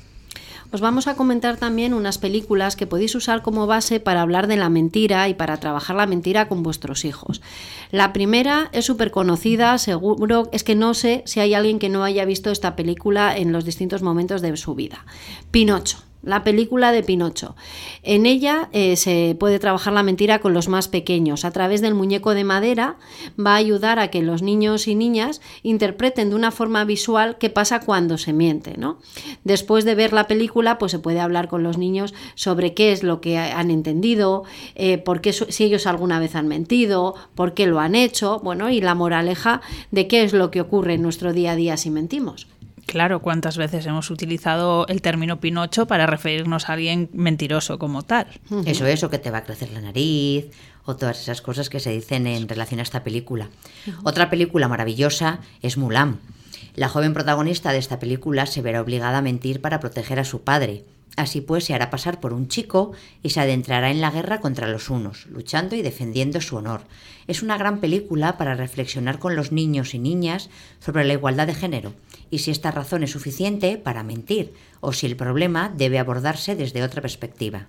Os 0.73 0.81
vamos 0.81 1.07
a 1.07 1.17
comentar 1.17 1.59
también 1.59 1.93
unas 1.93 2.17
películas 2.17 2.77
que 2.77 2.87
podéis 2.87 3.15
usar 3.15 3.43
como 3.43 3.67
base 3.67 4.01
para 4.01 4.23
hablar 4.23 4.47
de 4.47 4.57
la 4.57 4.71
mentira 4.71 5.29
y 5.29 5.35
para 5.35 5.59
trabajar 5.59 5.97
la 5.97 6.07
mentira 6.07 6.49
con 6.49 6.63
vuestros 6.63 7.05
hijos. 7.05 7.43
La 7.91 8.15
primera 8.15 8.71
es 8.73 8.87
súper 8.87 9.11
conocida, 9.11 9.77
seguro, 9.77 10.49
es 10.51 10.65
que 10.65 10.75
no 10.75 10.95
sé 10.95 11.23
si 11.27 11.41
hay 11.41 11.53
alguien 11.53 11.79
que 11.79 11.91
no 11.91 12.05
haya 12.05 12.25
visto 12.25 12.51
esta 12.51 12.75
película 12.75 13.37
en 13.37 13.53
los 13.53 13.67
distintos 13.67 14.01
momentos 14.01 14.41
de 14.41 14.57
su 14.57 14.75
vida. 14.75 15.05
Pinocho. 15.51 15.99
La 16.23 16.45
película 16.45 16.93
de 16.93 17.03
Pinocho. 17.03 17.57
En 18.05 18.27
ella 18.27 18.69
eh, 18.73 18.97
se 18.97 19.37
puede 19.41 19.59
trabajar 19.59 19.93
la 19.93 20.05
mentira 20.05 20.39
con 20.39 20.55
los 20.55 20.69
más 20.69 20.87
pequeños. 20.87 21.45
A 21.45 21.51
través 21.51 21.81
del 21.81 21.95
muñeco 21.95 22.35
de 22.35 22.45
madera 22.45 22.97
va 23.39 23.55
a 23.55 23.57
ayudar 23.57 23.99
a 23.99 24.09
que 24.09 24.23
los 24.23 24.41
niños 24.41 24.87
y 24.87 24.95
niñas 24.95 25.41
interpreten 25.65 26.31
de 26.31 26.37
una 26.37 26.53
forma 26.53 26.85
visual 26.85 27.39
qué 27.39 27.51
pasa 27.51 27.81
cuando 27.81 28.19
se 28.19 28.33
miente. 28.33 28.75
¿no? 28.79 28.99
Después 29.43 29.85
de 29.85 29.97
ver 29.97 30.13
la 30.13 30.29
película, 30.29 30.79
pues 30.79 30.93
se 30.93 31.01
puede 31.01 31.19
hablar 31.19 31.49
con 31.49 31.65
los 31.65 31.77
niños 31.77 32.15
sobre 32.37 32.73
qué 32.73 32.93
es 32.93 33.03
lo 33.03 33.21
que 33.21 33.39
han 33.39 33.73
entendido, 33.73 34.45
eh, 34.77 34.99
por 34.99 35.21
qué, 35.21 35.33
si 35.33 35.65
ellos 35.65 35.89
alguna 35.89 36.21
vez 36.21 36.37
han 36.37 36.47
mentido, 36.47 37.17
por 37.35 37.53
qué 37.55 37.67
lo 37.67 37.81
han 37.81 37.97
hecho, 37.97 38.39
bueno, 38.45 38.71
y 38.71 38.81
la 38.81 38.95
moraleja 38.95 39.61
de 39.91 40.07
qué 40.07 40.23
es 40.23 40.33
lo 40.33 40.53
que 40.53 40.61
ocurre 40.61 40.95
en 40.95 41.03
nuestro 41.03 41.33
día 41.33 41.53
a 41.53 41.57
día 41.57 41.77
si 41.77 41.91
mentimos. 41.91 42.52
Claro, 42.87 43.23
¿cuántas 43.23 43.57
veces 43.57 43.87
hemos 43.87 44.11
utilizado 44.11 44.87
el 44.87 45.01
término 45.03 45.40
Pinocho 45.40 45.87
para 45.87 46.07
referirnos 46.07 46.68
a 46.68 46.75
alguien 46.75 47.09
mentiroso 47.12 47.79
como 47.79 48.03
tal? 48.03 48.27
Eso 48.66 48.87
es, 48.87 49.03
o 49.03 49.11
que 49.11 49.18
te 49.18 49.31
va 49.31 49.38
a 49.38 49.45
crecer 49.45 49.71
la 49.71 49.81
nariz, 49.81 50.47
o 50.85 50.97
todas 50.97 51.21
esas 51.21 51.40
cosas 51.42 51.71
que 51.71 51.81
se 51.81 51.90
dicen 51.90 52.27
en 52.27 52.49
relación 52.49 52.81
a 52.81 52.83
esta 52.83 53.05
película. 53.05 53.49
Otra 54.03 54.31
película 54.31 54.68
maravillosa 54.68 55.40
es 55.62 55.79
Mulan. 55.79 56.18
La 56.75 56.88
joven 56.88 57.14
protagonista 57.14 57.73
de 57.73 57.79
esta 57.79 57.99
película 57.99 58.47
se 58.47 58.62
verá 58.62 58.81
obligada 58.81 59.18
a 59.18 59.23
mentir 59.23 59.61
para 59.61 59.81
proteger 59.81 60.18
a 60.18 60.25
su 60.25 60.42
padre. 60.42 60.85
Así 61.16 61.42
pues, 61.42 61.64
se 61.64 61.75
hará 61.75 61.90
pasar 61.90 62.21
por 62.21 62.33
un 62.33 62.49
chico 62.49 62.92
y 63.23 63.31
se 63.31 63.40
adentrará 63.40 63.90
en 63.90 64.01
la 64.01 64.11
guerra 64.11 64.40
contra 64.40 64.68
los 64.68 64.88
unos, 64.88 65.27
luchando 65.27 65.77
y 65.77 65.83
defendiendo 65.83 66.40
su 66.40 66.57
honor. 66.57 66.83
Es 67.27 67.42
una 67.42 67.59
gran 67.59 67.81
película 67.81 68.38
para 68.38 68.55
reflexionar 68.55 69.18
con 69.18 69.37
los 69.37 69.53
niños 69.53 69.95
y 69.95 69.99
niñas 69.99 70.49
sobre 70.81 71.05
la 71.05 71.12
igualdad 71.12 71.47
de 71.47 71.55
género 71.55 71.92
y 72.33 72.38
si 72.38 72.51
esta 72.51 72.71
razón 72.73 73.05
es 73.05 73.11
suficiente 73.11 73.77
para 73.77 74.03
mentir 74.03 74.55
o 74.81 74.92
si 74.92 75.07
el 75.07 75.16
problema 75.16 75.71
debe 75.77 76.01
abordarse 76.01 76.57
desde 76.57 76.83
otra 76.83 77.03
perspectiva. 77.03 77.66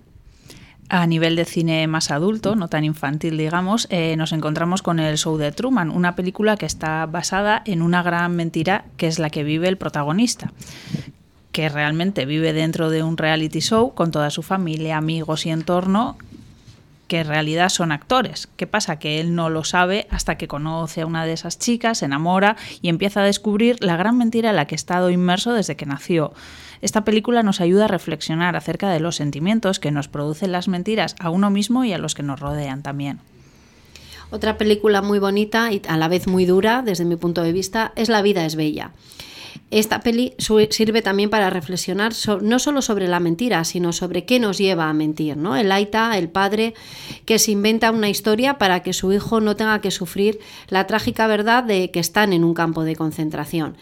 A 0.88 1.06
nivel 1.06 1.36
de 1.36 1.44
cine 1.44 1.86
más 1.86 2.10
adulto, 2.10 2.56
no 2.56 2.68
tan 2.68 2.82
infantil, 2.82 3.36
digamos, 3.36 3.86
eh, 3.90 4.16
nos 4.16 4.32
encontramos 4.32 4.82
con 4.82 4.98
El 4.98 5.18
Show 5.18 5.36
de 5.36 5.52
Truman, 5.52 5.90
una 5.90 6.16
película 6.16 6.56
que 6.56 6.66
está 6.66 7.04
basada 7.06 7.62
en 7.66 7.82
una 7.82 8.02
gran 8.02 8.34
mentira 8.36 8.86
que 8.96 9.06
es 9.06 9.18
la 9.18 9.30
que 9.30 9.44
vive 9.44 9.68
el 9.68 9.76
protagonista 9.76 10.52
que 11.52 11.68
realmente 11.68 12.26
vive 12.26 12.52
dentro 12.52 12.90
de 12.90 13.04
un 13.04 13.16
reality 13.16 13.60
show 13.60 13.94
con 13.94 14.10
toda 14.10 14.30
su 14.30 14.42
familia, 14.42 14.96
amigos 14.96 15.46
y 15.46 15.50
entorno, 15.50 16.18
que 17.08 17.20
en 17.20 17.28
realidad 17.28 17.68
son 17.68 17.92
actores. 17.92 18.48
¿Qué 18.56 18.66
pasa? 18.66 18.98
Que 18.98 19.20
él 19.20 19.34
no 19.34 19.50
lo 19.50 19.64
sabe 19.64 20.06
hasta 20.10 20.36
que 20.36 20.48
conoce 20.48 21.02
a 21.02 21.06
una 21.06 21.24
de 21.24 21.32
esas 21.32 21.58
chicas, 21.58 21.98
se 21.98 22.06
enamora 22.06 22.56
y 22.80 22.88
empieza 22.88 23.20
a 23.20 23.24
descubrir 23.24 23.82
la 23.82 23.96
gran 23.96 24.16
mentira 24.18 24.50
en 24.50 24.56
la 24.56 24.66
que 24.66 24.74
ha 24.74 24.76
estado 24.76 25.10
inmerso 25.10 25.52
desde 25.52 25.76
que 25.76 25.86
nació. 25.86 26.32
Esta 26.80 27.04
película 27.04 27.42
nos 27.42 27.60
ayuda 27.60 27.86
a 27.86 27.88
reflexionar 27.88 28.56
acerca 28.56 28.90
de 28.90 29.00
los 29.00 29.16
sentimientos 29.16 29.80
que 29.80 29.90
nos 29.90 30.08
producen 30.08 30.52
las 30.52 30.68
mentiras 30.68 31.16
a 31.18 31.30
uno 31.30 31.50
mismo 31.50 31.84
y 31.84 31.92
a 31.92 31.98
los 31.98 32.14
que 32.14 32.22
nos 32.22 32.40
rodean 32.40 32.82
también. 32.82 33.20
Otra 34.30 34.58
película 34.58 35.00
muy 35.00 35.18
bonita 35.18 35.72
y 35.72 35.80
a 35.88 35.96
la 35.96 36.08
vez 36.08 36.26
muy 36.26 36.44
dura, 36.44 36.82
desde 36.82 37.04
mi 37.04 37.16
punto 37.16 37.42
de 37.42 37.52
vista, 37.52 37.92
es 37.96 38.08
La 38.08 38.20
vida 38.20 38.44
es 38.44 38.56
bella. 38.56 38.90
Esta 39.70 40.00
peli 40.00 40.34
sirve 40.70 41.02
también 41.02 41.30
para 41.30 41.50
reflexionar 41.50 42.12
no 42.42 42.58
solo 42.58 42.82
sobre 42.82 43.08
la 43.08 43.20
mentira, 43.20 43.64
sino 43.64 43.92
sobre 43.92 44.24
qué 44.24 44.38
nos 44.38 44.58
lleva 44.58 44.88
a 44.88 44.94
mentir. 44.94 45.36
¿no? 45.36 45.56
El 45.56 45.72
Aita, 45.72 46.16
el 46.18 46.28
padre, 46.28 46.74
que 47.24 47.38
se 47.38 47.52
inventa 47.52 47.90
una 47.90 48.08
historia 48.08 48.58
para 48.58 48.82
que 48.82 48.92
su 48.92 49.12
hijo 49.12 49.40
no 49.40 49.56
tenga 49.56 49.80
que 49.80 49.90
sufrir 49.90 50.38
la 50.68 50.86
trágica 50.86 51.26
verdad 51.26 51.64
de 51.64 51.90
que 51.90 52.00
están 52.00 52.32
en 52.32 52.44
un 52.44 52.54
campo 52.54 52.84
de 52.84 52.96
concentración. 52.96 53.76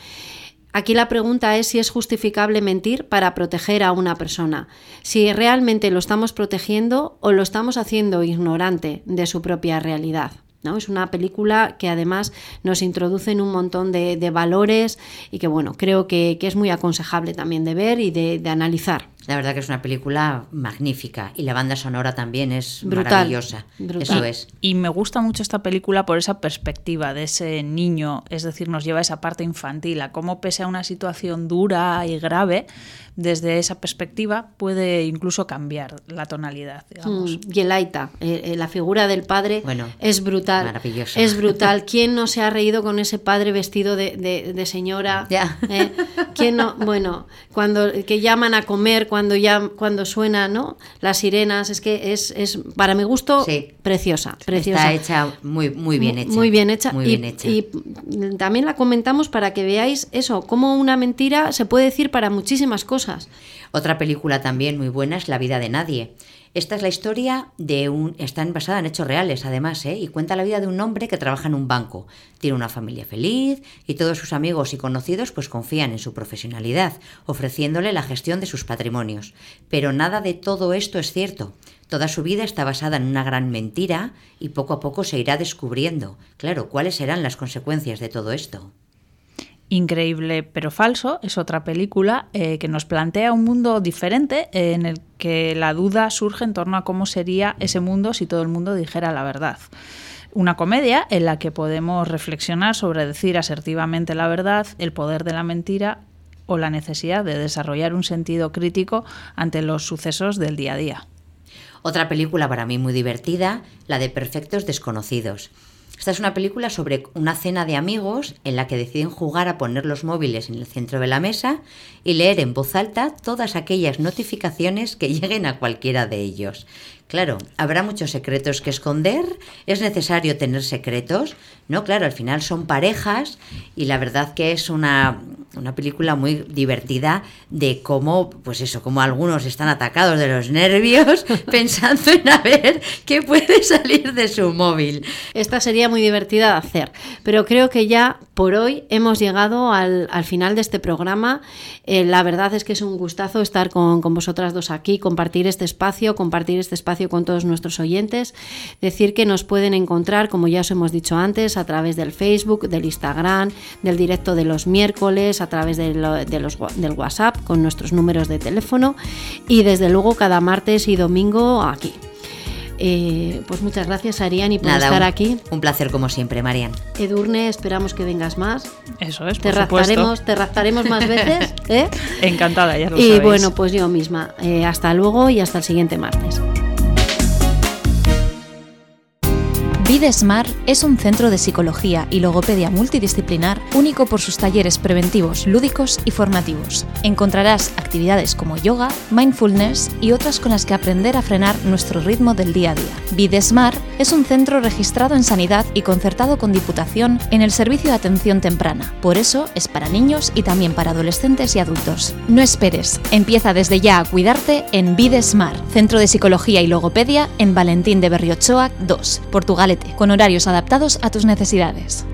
Aquí 0.75 0.95
la 0.95 1.09
pregunta 1.09 1.59
es 1.59 1.67
si 1.67 1.79
es 1.79 1.91
justificable 1.91 2.63
mentir 2.63 3.07
para 3.07 3.35
proteger 3.35 3.83
a 3.83 3.93
una 3.93 4.17
persona, 4.17 4.69
si 5.03 5.31
realmente 5.33 5.91
lo 5.91 5.99
estamos 5.99 6.33
protegiendo 6.33 7.19
o 7.21 7.33
lo 7.33 7.43
estamos 7.43 7.77
haciendo 7.77 8.23
ignorante 8.23 9.03
de 9.05 9.27
su 9.27 9.43
propia 9.43 9.81
realidad. 9.81 10.33
¿No? 10.63 10.77
Es 10.77 10.89
una 10.89 11.11
película 11.11 11.77
que 11.79 11.89
además 11.89 12.33
nos 12.63 12.83
introduce 12.83 13.31
en 13.31 13.41
un 13.41 13.53
montón 13.53 13.93
de, 13.93 14.31
valores 14.33 14.99
y 15.31 15.39
que 15.39 15.47
bueno, 15.47 15.75
creo 15.77 16.07
que, 16.07 16.39
es 16.41 16.57
muy 16.57 16.71
aconsejable 16.71 17.35
también 17.35 17.65
de 17.65 17.75
ver 17.75 18.01
y 18.01 18.11
de, 18.11 18.43
analizar. 18.49 19.12
La 19.27 19.37
verdad 19.37 19.55
que 19.55 19.61
es 19.61 19.69
una 19.69 19.83
película 19.83 20.47
magnífica 20.51 21.33
y 21.37 21.43
la 21.43 21.55
banda 21.55 21.77
sonora 21.77 22.15
también 22.15 22.53
es 22.53 22.85
maravillosa. 22.85 23.67
Eso 24.01 24.25
es. 24.25 24.49
Y 24.61 24.75
me 24.75 24.89
gusta 24.89 25.21
mucho 25.21 25.43
esta 25.43 25.63
película 25.63 26.07
por 26.07 26.19
esa 26.19 26.41
perspectiva 26.41 27.15
de 27.15 27.25
ese 27.25 27.63
niño, 27.63 28.25
es 28.31 28.43
decir, 28.43 28.69
nos 28.69 28.85
lleva 28.85 28.99
a 28.99 29.03
esa 29.03 29.21
parte 29.21 29.45
infantil, 29.45 30.01
a 30.01 30.13
cómo 30.13 30.41
pese 30.41 30.63
a 30.63 30.67
una 30.67 30.85
situación 30.85 31.49
dura 31.49 32.05
y 32.07 32.19
grave, 32.19 32.67
desde 33.17 33.59
esa 33.59 33.81
perspectiva 33.81 34.49
puede 34.57 35.05
incluso 35.05 35.47
cambiar 35.47 35.97
la 36.07 36.27
tonalidad. 36.27 36.87
Digamos. 36.89 37.33
Mm, 37.33 37.53
y 37.53 37.61
el 37.61 37.73
Aita, 37.73 38.11
eh, 38.21 38.41
eh, 38.45 38.57
la 38.57 38.69
figura 38.69 39.07
del 39.07 39.25
padre 39.25 39.63
es 40.01 40.23
brutal. 40.23 40.67
Maravillosa. 40.67 41.21
Es 41.21 41.37
brutal. 41.37 41.85
¿Quién 41.87 42.15
no 42.15 42.27
se 42.27 42.41
ha 42.41 42.51
reído 42.51 42.83
con 42.83 42.99
ese 42.99 43.19
padre 43.19 43.53
vestido 43.53 43.97
de, 43.97 44.63
señora? 44.67 45.27
Ya. 45.29 45.59
Eh, 45.69 45.93
¿Quién 46.35 46.57
no? 46.57 46.77
Bueno, 46.83 47.27
cuando 47.53 47.91
que 48.07 48.21
llaman 48.21 48.55
a 48.55 48.63
comer, 48.63 49.07
cuando 49.13 49.37
ya 49.37 49.69
cuando 49.77 50.07
suena, 50.07 50.49
¿no? 50.49 50.79
Las 51.03 51.19
sirenas, 51.19 51.69
es 51.69 51.83
que 51.83 52.15
es, 52.15 52.33
es 52.35 52.59
para 52.77 52.95
mi 52.95 53.03
gusto 53.03 53.45
preciosa, 53.83 54.39
preciosa. 54.47 54.91
Está 54.91 54.95
hecha 54.95 55.37
muy 55.43 55.69
muy 55.69 55.99
bien 55.99 56.17
hecha. 56.17 56.33
Muy 56.33 56.49
bien 56.49 56.71
hecha. 56.71 56.93
Muy 56.95 57.05
bien 57.05 57.27
hecha. 57.27 57.47
y 57.47 57.69
también 58.39 58.65
la 58.65 58.75
comentamos 58.75 59.29
para 59.29 59.53
que 59.53 59.65
veáis 59.65 60.09
eso, 60.13 60.41
cómo 60.41 60.77
una 60.77 60.97
mentira 60.97 61.53
se 61.53 61.67
puede 61.67 61.85
decir 61.85 62.11
para 62.11 62.31
muchísimas 62.31 62.87
cosas 62.87 63.29
otra 63.73 63.97
película 63.97 64.43
también 64.43 64.77
muy 64.77 64.91
buena 64.91 65.17
es 65.17 65.29
La 65.29 65.39
vida 65.39 65.59
de 65.59 65.71
nadie. 65.71 66.15
Esta 66.53 66.77
es 66.77 66.83
la 66.83 66.89
historia 66.89 67.49
de 67.57 67.89
un... 67.89 68.15
Está 68.19 68.45
basada 68.45 68.79
en 68.79 68.85
hechos 68.85 69.07
reales, 69.07 69.47
además, 69.47 69.87
¿eh? 69.87 69.97
y 69.97 70.09
cuenta 70.09 70.37
la 70.37 70.45
vida 70.45 70.61
de 70.61 70.67
un 70.67 70.79
hombre 70.79 71.09
que 71.09 71.17
trabaja 71.17 71.49
en 71.49 71.55
un 71.55 71.69
banco. 71.69 72.07
Tiene 72.39 72.55
una 72.55 72.69
familia 72.69 73.07
feliz 73.07 73.63
y 73.87 73.95
todos 73.95 74.19
sus 74.19 74.35
amigos 74.35 74.75
y 74.75 74.77
conocidos 74.77 75.33
pues 75.33 75.49
confían 75.49 75.93
en 75.93 75.99
su 75.99 76.13
profesionalidad, 76.13 76.93
ofreciéndole 77.25 77.95
la 77.95 78.03
gestión 78.03 78.41
de 78.41 78.47
sus 78.47 78.65
patrimonios. 78.65 79.33
Pero 79.71 79.95
nada 79.95 80.21
de 80.21 80.35
todo 80.35 80.75
esto 80.75 80.99
es 80.99 81.13
cierto. 81.13 81.55
Toda 81.89 82.09
su 82.09 82.23
vida 82.23 82.45
está 82.45 82.65
basada 82.65 82.99
en 82.99 83.07
una 83.07 83.25
gran 83.25 83.51
mentira 83.51 84.13
y 84.39 84.51
poco 84.51 84.75
a 84.75 84.81
poco 84.81 85.05
se 85.05 85.19
irá 85.19 85.39
descubriendo. 85.39 86.19
Claro, 86.37 86.69
¿cuáles 86.69 86.97
serán 86.97 87.23
las 87.23 87.39
consecuencias 87.39 88.01
de 88.01 88.11
todo 88.11 88.33
esto? 88.33 88.71
Increíble 89.73 90.43
pero 90.43 90.71
falso 90.71 91.19
es 91.23 91.39
otra 91.39 91.65
película 91.65 92.27
eh, 92.35 92.59
que 92.59 92.69
nos 92.69 92.85
plantea 92.85 93.33
un 93.33 93.43
mundo 93.43 93.81
diferente 93.81 94.51
eh, 94.53 94.75
en 94.75 94.85
el 94.85 95.01
que 95.17 95.55
la 95.55 95.73
duda 95.73 96.11
surge 96.11 96.45
en 96.45 96.53
torno 96.53 96.77
a 96.77 96.85
cómo 96.85 97.07
sería 97.07 97.57
ese 97.59 97.81
mundo 97.81 98.13
si 98.13 98.27
todo 98.27 98.43
el 98.43 98.49
mundo 98.49 98.75
dijera 98.75 99.13
la 99.13 99.23
verdad. 99.23 99.57
Una 100.35 100.57
comedia 100.57 101.07
en 101.09 101.25
la 101.25 101.39
que 101.39 101.53
podemos 101.53 102.07
reflexionar 102.07 102.75
sobre 102.75 103.07
decir 103.07 103.39
asertivamente 103.39 104.15
la 104.15 104.29
verdad, 104.29 104.67
el 104.77 104.93
poder 104.93 105.25
de 105.25 105.33
la 105.33 105.43
mentira 105.43 106.01
o 106.45 106.59
la 106.59 106.69
necesidad 106.69 107.25
de 107.25 107.39
desarrollar 107.39 107.95
un 107.95 108.05
sentido 108.05 108.53
crítico 108.53 109.07
ante 109.37 109.63
los 109.63 109.87
sucesos 109.87 110.37
del 110.37 110.55
día 110.55 110.75
a 110.75 110.77
día. 110.77 111.07
Otra 111.81 112.11
película 112.11 112.47
para 112.47 112.67
mí 112.67 112.77
muy 112.77 112.93
divertida, 112.93 113.63
la 113.87 113.99
de 113.99 114.11
Perfectos 114.11 114.67
Desconocidos. 114.67 115.51
Esta 115.99 116.11
es 116.11 116.19
una 116.19 116.35
película 116.35 116.69
sobre 116.69 117.05
una 117.15 117.37
cena 117.37 117.65
de 117.65 117.77
amigos 117.77 118.35
en 118.45 118.57
la 118.57 118.67
que 118.67 118.77
deciden 118.77 119.11
jugar 119.11 119.49
a 119.49 119.57
poner 119.57 119.87
los 119.87 120.03
móviles 120.03 120.49
en 120.49 120.57
el 120.57 120.67
centro 120.67 120.99
de 120.99 121.07
la 121.07 121.21
mesa 121.21 121.61
y 122.03 122.15
leer 122.15 122.41
en 122.41 122.55
voz 122.55 122.75
alta 122.75 123.15
todas 123.15 123.55
aquellas 123.55 124.01
notificaciones 124.01 124.97
que 124.97 125.09
lleguen 125.15 125.47
a 125.47 125.59
cualquiera 125.59 126.07
de 126.07 126.21
ellos. 126.21 126.67
Claro, 127.13 127.37
habrá 127.59 127.83
muchos 127.83 128.11
secretos 128.11 128.63
que 128.63 128.71
esconder, 128.71 129.25
es 129.67 129.83
necesario 129.83 130.39
tener 130.39 130.63
secretos, 130.63 131.37
¿no? 131.69 131.85
Claro, 131.85 132.07
al 132.07 132.13
final 132.13 132.41
son 132.41 132.65
parejas 132.65 133.39
y 133.77 133.85
la 133.85 133.99
verdad 133.99 134.33
que 134.33 134.53
es 134.53 134.71
una, 134.71 135.21
una 135.55 135.75
película 135.75 136.15
muy 136.15 136.47
divertida 136.49 137.23
de 137.51 137.83
cómo, 137.83 138.31
pues 138.31 138.63
eso, 138.63 138.83
como 138.83 139.03
algunos 139.03 139.45
están 139.45 139.69
atacados 139.69 140.19
de 140.19 140.29
los 140.29 140.51
nervios 140.51 141.27
pensando 141.51 142.11
en 142.13 142.29
a 142.31 142.39
ver 142.39 142.81
qué 143.05 143.21
puede 143.21 143.63
salir 143.63 144.15
de 144.15 144.29
su 144.29 144.55
móvil. 144.55 145.05
Esta 145.35 145.61
sería 145.61 145.91
muy 145.91 146.01
divertida 146.01 146.53
de 146.53 146.59
hacer, 146.67 146.93
pero 147.25 147.45
creo 147.45 147.69
que 147.69 147.89
ya 147.89 148.21
por 148.33 148.55
hoy 148.55 148.85
hemos 148.89 149.19
llegado 149.19 149.73
al, 149.73 150.09
final 150.25 150.55
de 150.55 150.63
este 150.63 150.79
programa. 150.79 151.43
Eh, 151.85 152.05
la 152.05 152.23
verdad 152.23 152.55
es 152.55 152.65
que 152.65 152.73
es 152.73 152.81
un 152.81 152.97
gustazo 152.97 153.43
estar 153.43 153.69
con, 153.69 154.01
con 154.01 154.15
vosotras 154.15 154.55
dos 154.55 154.71
aquí, 154.71 154.99
compartir 154.99 155.47
este 155.47 155.67
espacio, 155.67 156.15
compartir 156.15 156.59
este 156.59 156.75
espacio 156.75 156.92
con 157.09 157.25
todos 157.25 157.45
nuestros 157.45 157.81
oyentes. 157.81 158.35
Decir 158.81 159.15
que 159.15 159.27
nos 159.27 159.45
pueden 159.45 159.75
encontrar, 159.75 160.29
como 160.29 160.49
ya 160.49 160.61
os 160.61 160.71
hemos 160.71 160.93
dicho 160.93 161.17
antes, 161.17 161.57
a 161.57 161.65
través 161.65 161.97
del 161.97 162.13
Facebook, 162.13 162.69
del 162.69 162.85
Instagram, 162.85 163.51
del 163.83 163.97
directo 163.97 164.35
de 164.35 164.45
los 164.45 164.67
miércoles, 164.67 165.41
a 165.41 165.49
través 165.49 165.77
de, 165.77 165.95
los, 165.95 166.59
del 166.77 166.93
WhatsApp 166.93 167.43
con 167.45 167.63
nuestros 167.63 167.93
números 167.93 168.29
de 168.29 168.39
teléfono 168.39 168.95
y 169.49 169.63
desde 169.63 169.89
luego 169.89 170.15
cada 170.15 170.41
martes 170.41 170.89
y 170.89 170.97
domingo 170.97 171.63
aquí. 171.63 171.93
Eh, 172.85 173.43
pues 173.47 173.63
muchas 173.63 173.87
gracias, 173.87 174.21
Ariani, 174.21 174.59
por 174.59 174.73
estar 174.73 175.05
aquí. 175.05 175.39
Un 175.53 175.61
placer 175.61 175.93
como 175.93 176.09
siempre, 176.09 176.43
Marian. 176.43 176.73
Edurne, 176.99 177.49
esperamos 177.49 177.95
que 177.95 178.05
vengas 178.05 178.39
más. 178.39 178.65
Eso 178.99 179.29
es, 179.29 179.39
te 179.39 179.53
raptaremos, 179.53 180.25
te 180.25 180.35
raptaremos 180.35 180.89
más 180.89 181.07
veces. 181.07 181.55
¿eh? 181.69 181.89
Encantada, 182.23 182.77
ya 182.77 182.91
lo 182.91 182.99
Y 182.99 183.21
bueno, 183.21 183.55
pues 183.55 183.71
yo 183.71 183.87
misma. 183.89 184.35
Eh, 184.43 184.65
hasta 184.65 184.95
luego 184.95 185.31
y 185.31 185.39
hasta 185.39 185.59
el 185.59 185.65
siguiente 185.65 185.97
martes. 185.97 186.41
Videsmar 189.93 190.47
es 190.65 190.85
un 190.85 190.97
centro 190.97 191.29
de 191.29 191.37
psicología 191.37 192.07
y 192.09 192.21
logopedia 192.21 192.71
multidisciplinar 192.71 193.61
único 193.75 194.07
por 194.07 194.23
sus 194.23 194.39
talleres 194.39 194.79
preventivos, 194.79 195.47
lúdicos 195.47 196.01
y 196.07 196.13
formativos. 196.13 196.87
Encontrarás 197.03 197.75
actividades 197.77 198.35
como 198.35 198.57
yoga, 198.57 198.89
mindfulness 199.11 199.91
y 200.01 200.13
otras 200.13 200.41
con 200.41 200.53
las 200.53 200.65
que 200.65 200.73
aprender 200.73 201.15
a 201.15 201.21
frenar 201.21 201.55
nuestro 201.67 202.01
ritmo 202.01 202.33
del 202.33 202.55
día 202.55 202.71
a 202.71 202.75
día. 202.75 202.95
Videsmar 203.11 203.75
es 203.99 204.13
un 204.13 204.25
centro 204.25 204.61
registrado 204.61 205.15
en 205.15 205.25
sanidad 205.25 205.67
y 205.75 205.83
concertado 205.83 206.39
con 206.39 206.55
Diputación 206.55 207.19
en 207.31 207.43
el 207.43 207.51
servicio 207.51 207.91
de 207.91 207.97
atención 207.97 208.41
temprana. 208.41 208.95
Por 209.03 209.19
eso 209.19 209.51
es 209.55 209.69
para 209.69 209.91
niños 209.91 210.33
y 210.35 210.43
también 210.43 210.73
para 210.73 210.93
adolescentes 210.93 211.55
y 211.55 211.59
adultos. 211.59 212.15
No 212.29 212.41
esperes, 212.41 212.99
empieza 213.11 213.53
desde 213.53 213.83
ya 213.83 213.99
a 213.99 214.07
cuidarte 214.07 214.65
en 214.73 214.97
Videsmar, 214.97 215.55
Centro 215.71 215.99
de 215.99 216.09
Psicología 216.09 216.63
y 216.63 216.67
Logopedia 216.67 217.29
en 217.37 217.55
Valentín 217.55 218.01
de 218.01 218.09
Berriochoa 218.09 218.71
2, 218.87 219.21
Portugalete 219.31 219.82
con 219.97 220.11
horarios 220.11 220.47
adaptados 220.47 220.99
a 221.03 221.11
tus 221.11 221.25
necesidades. 221.25 222.07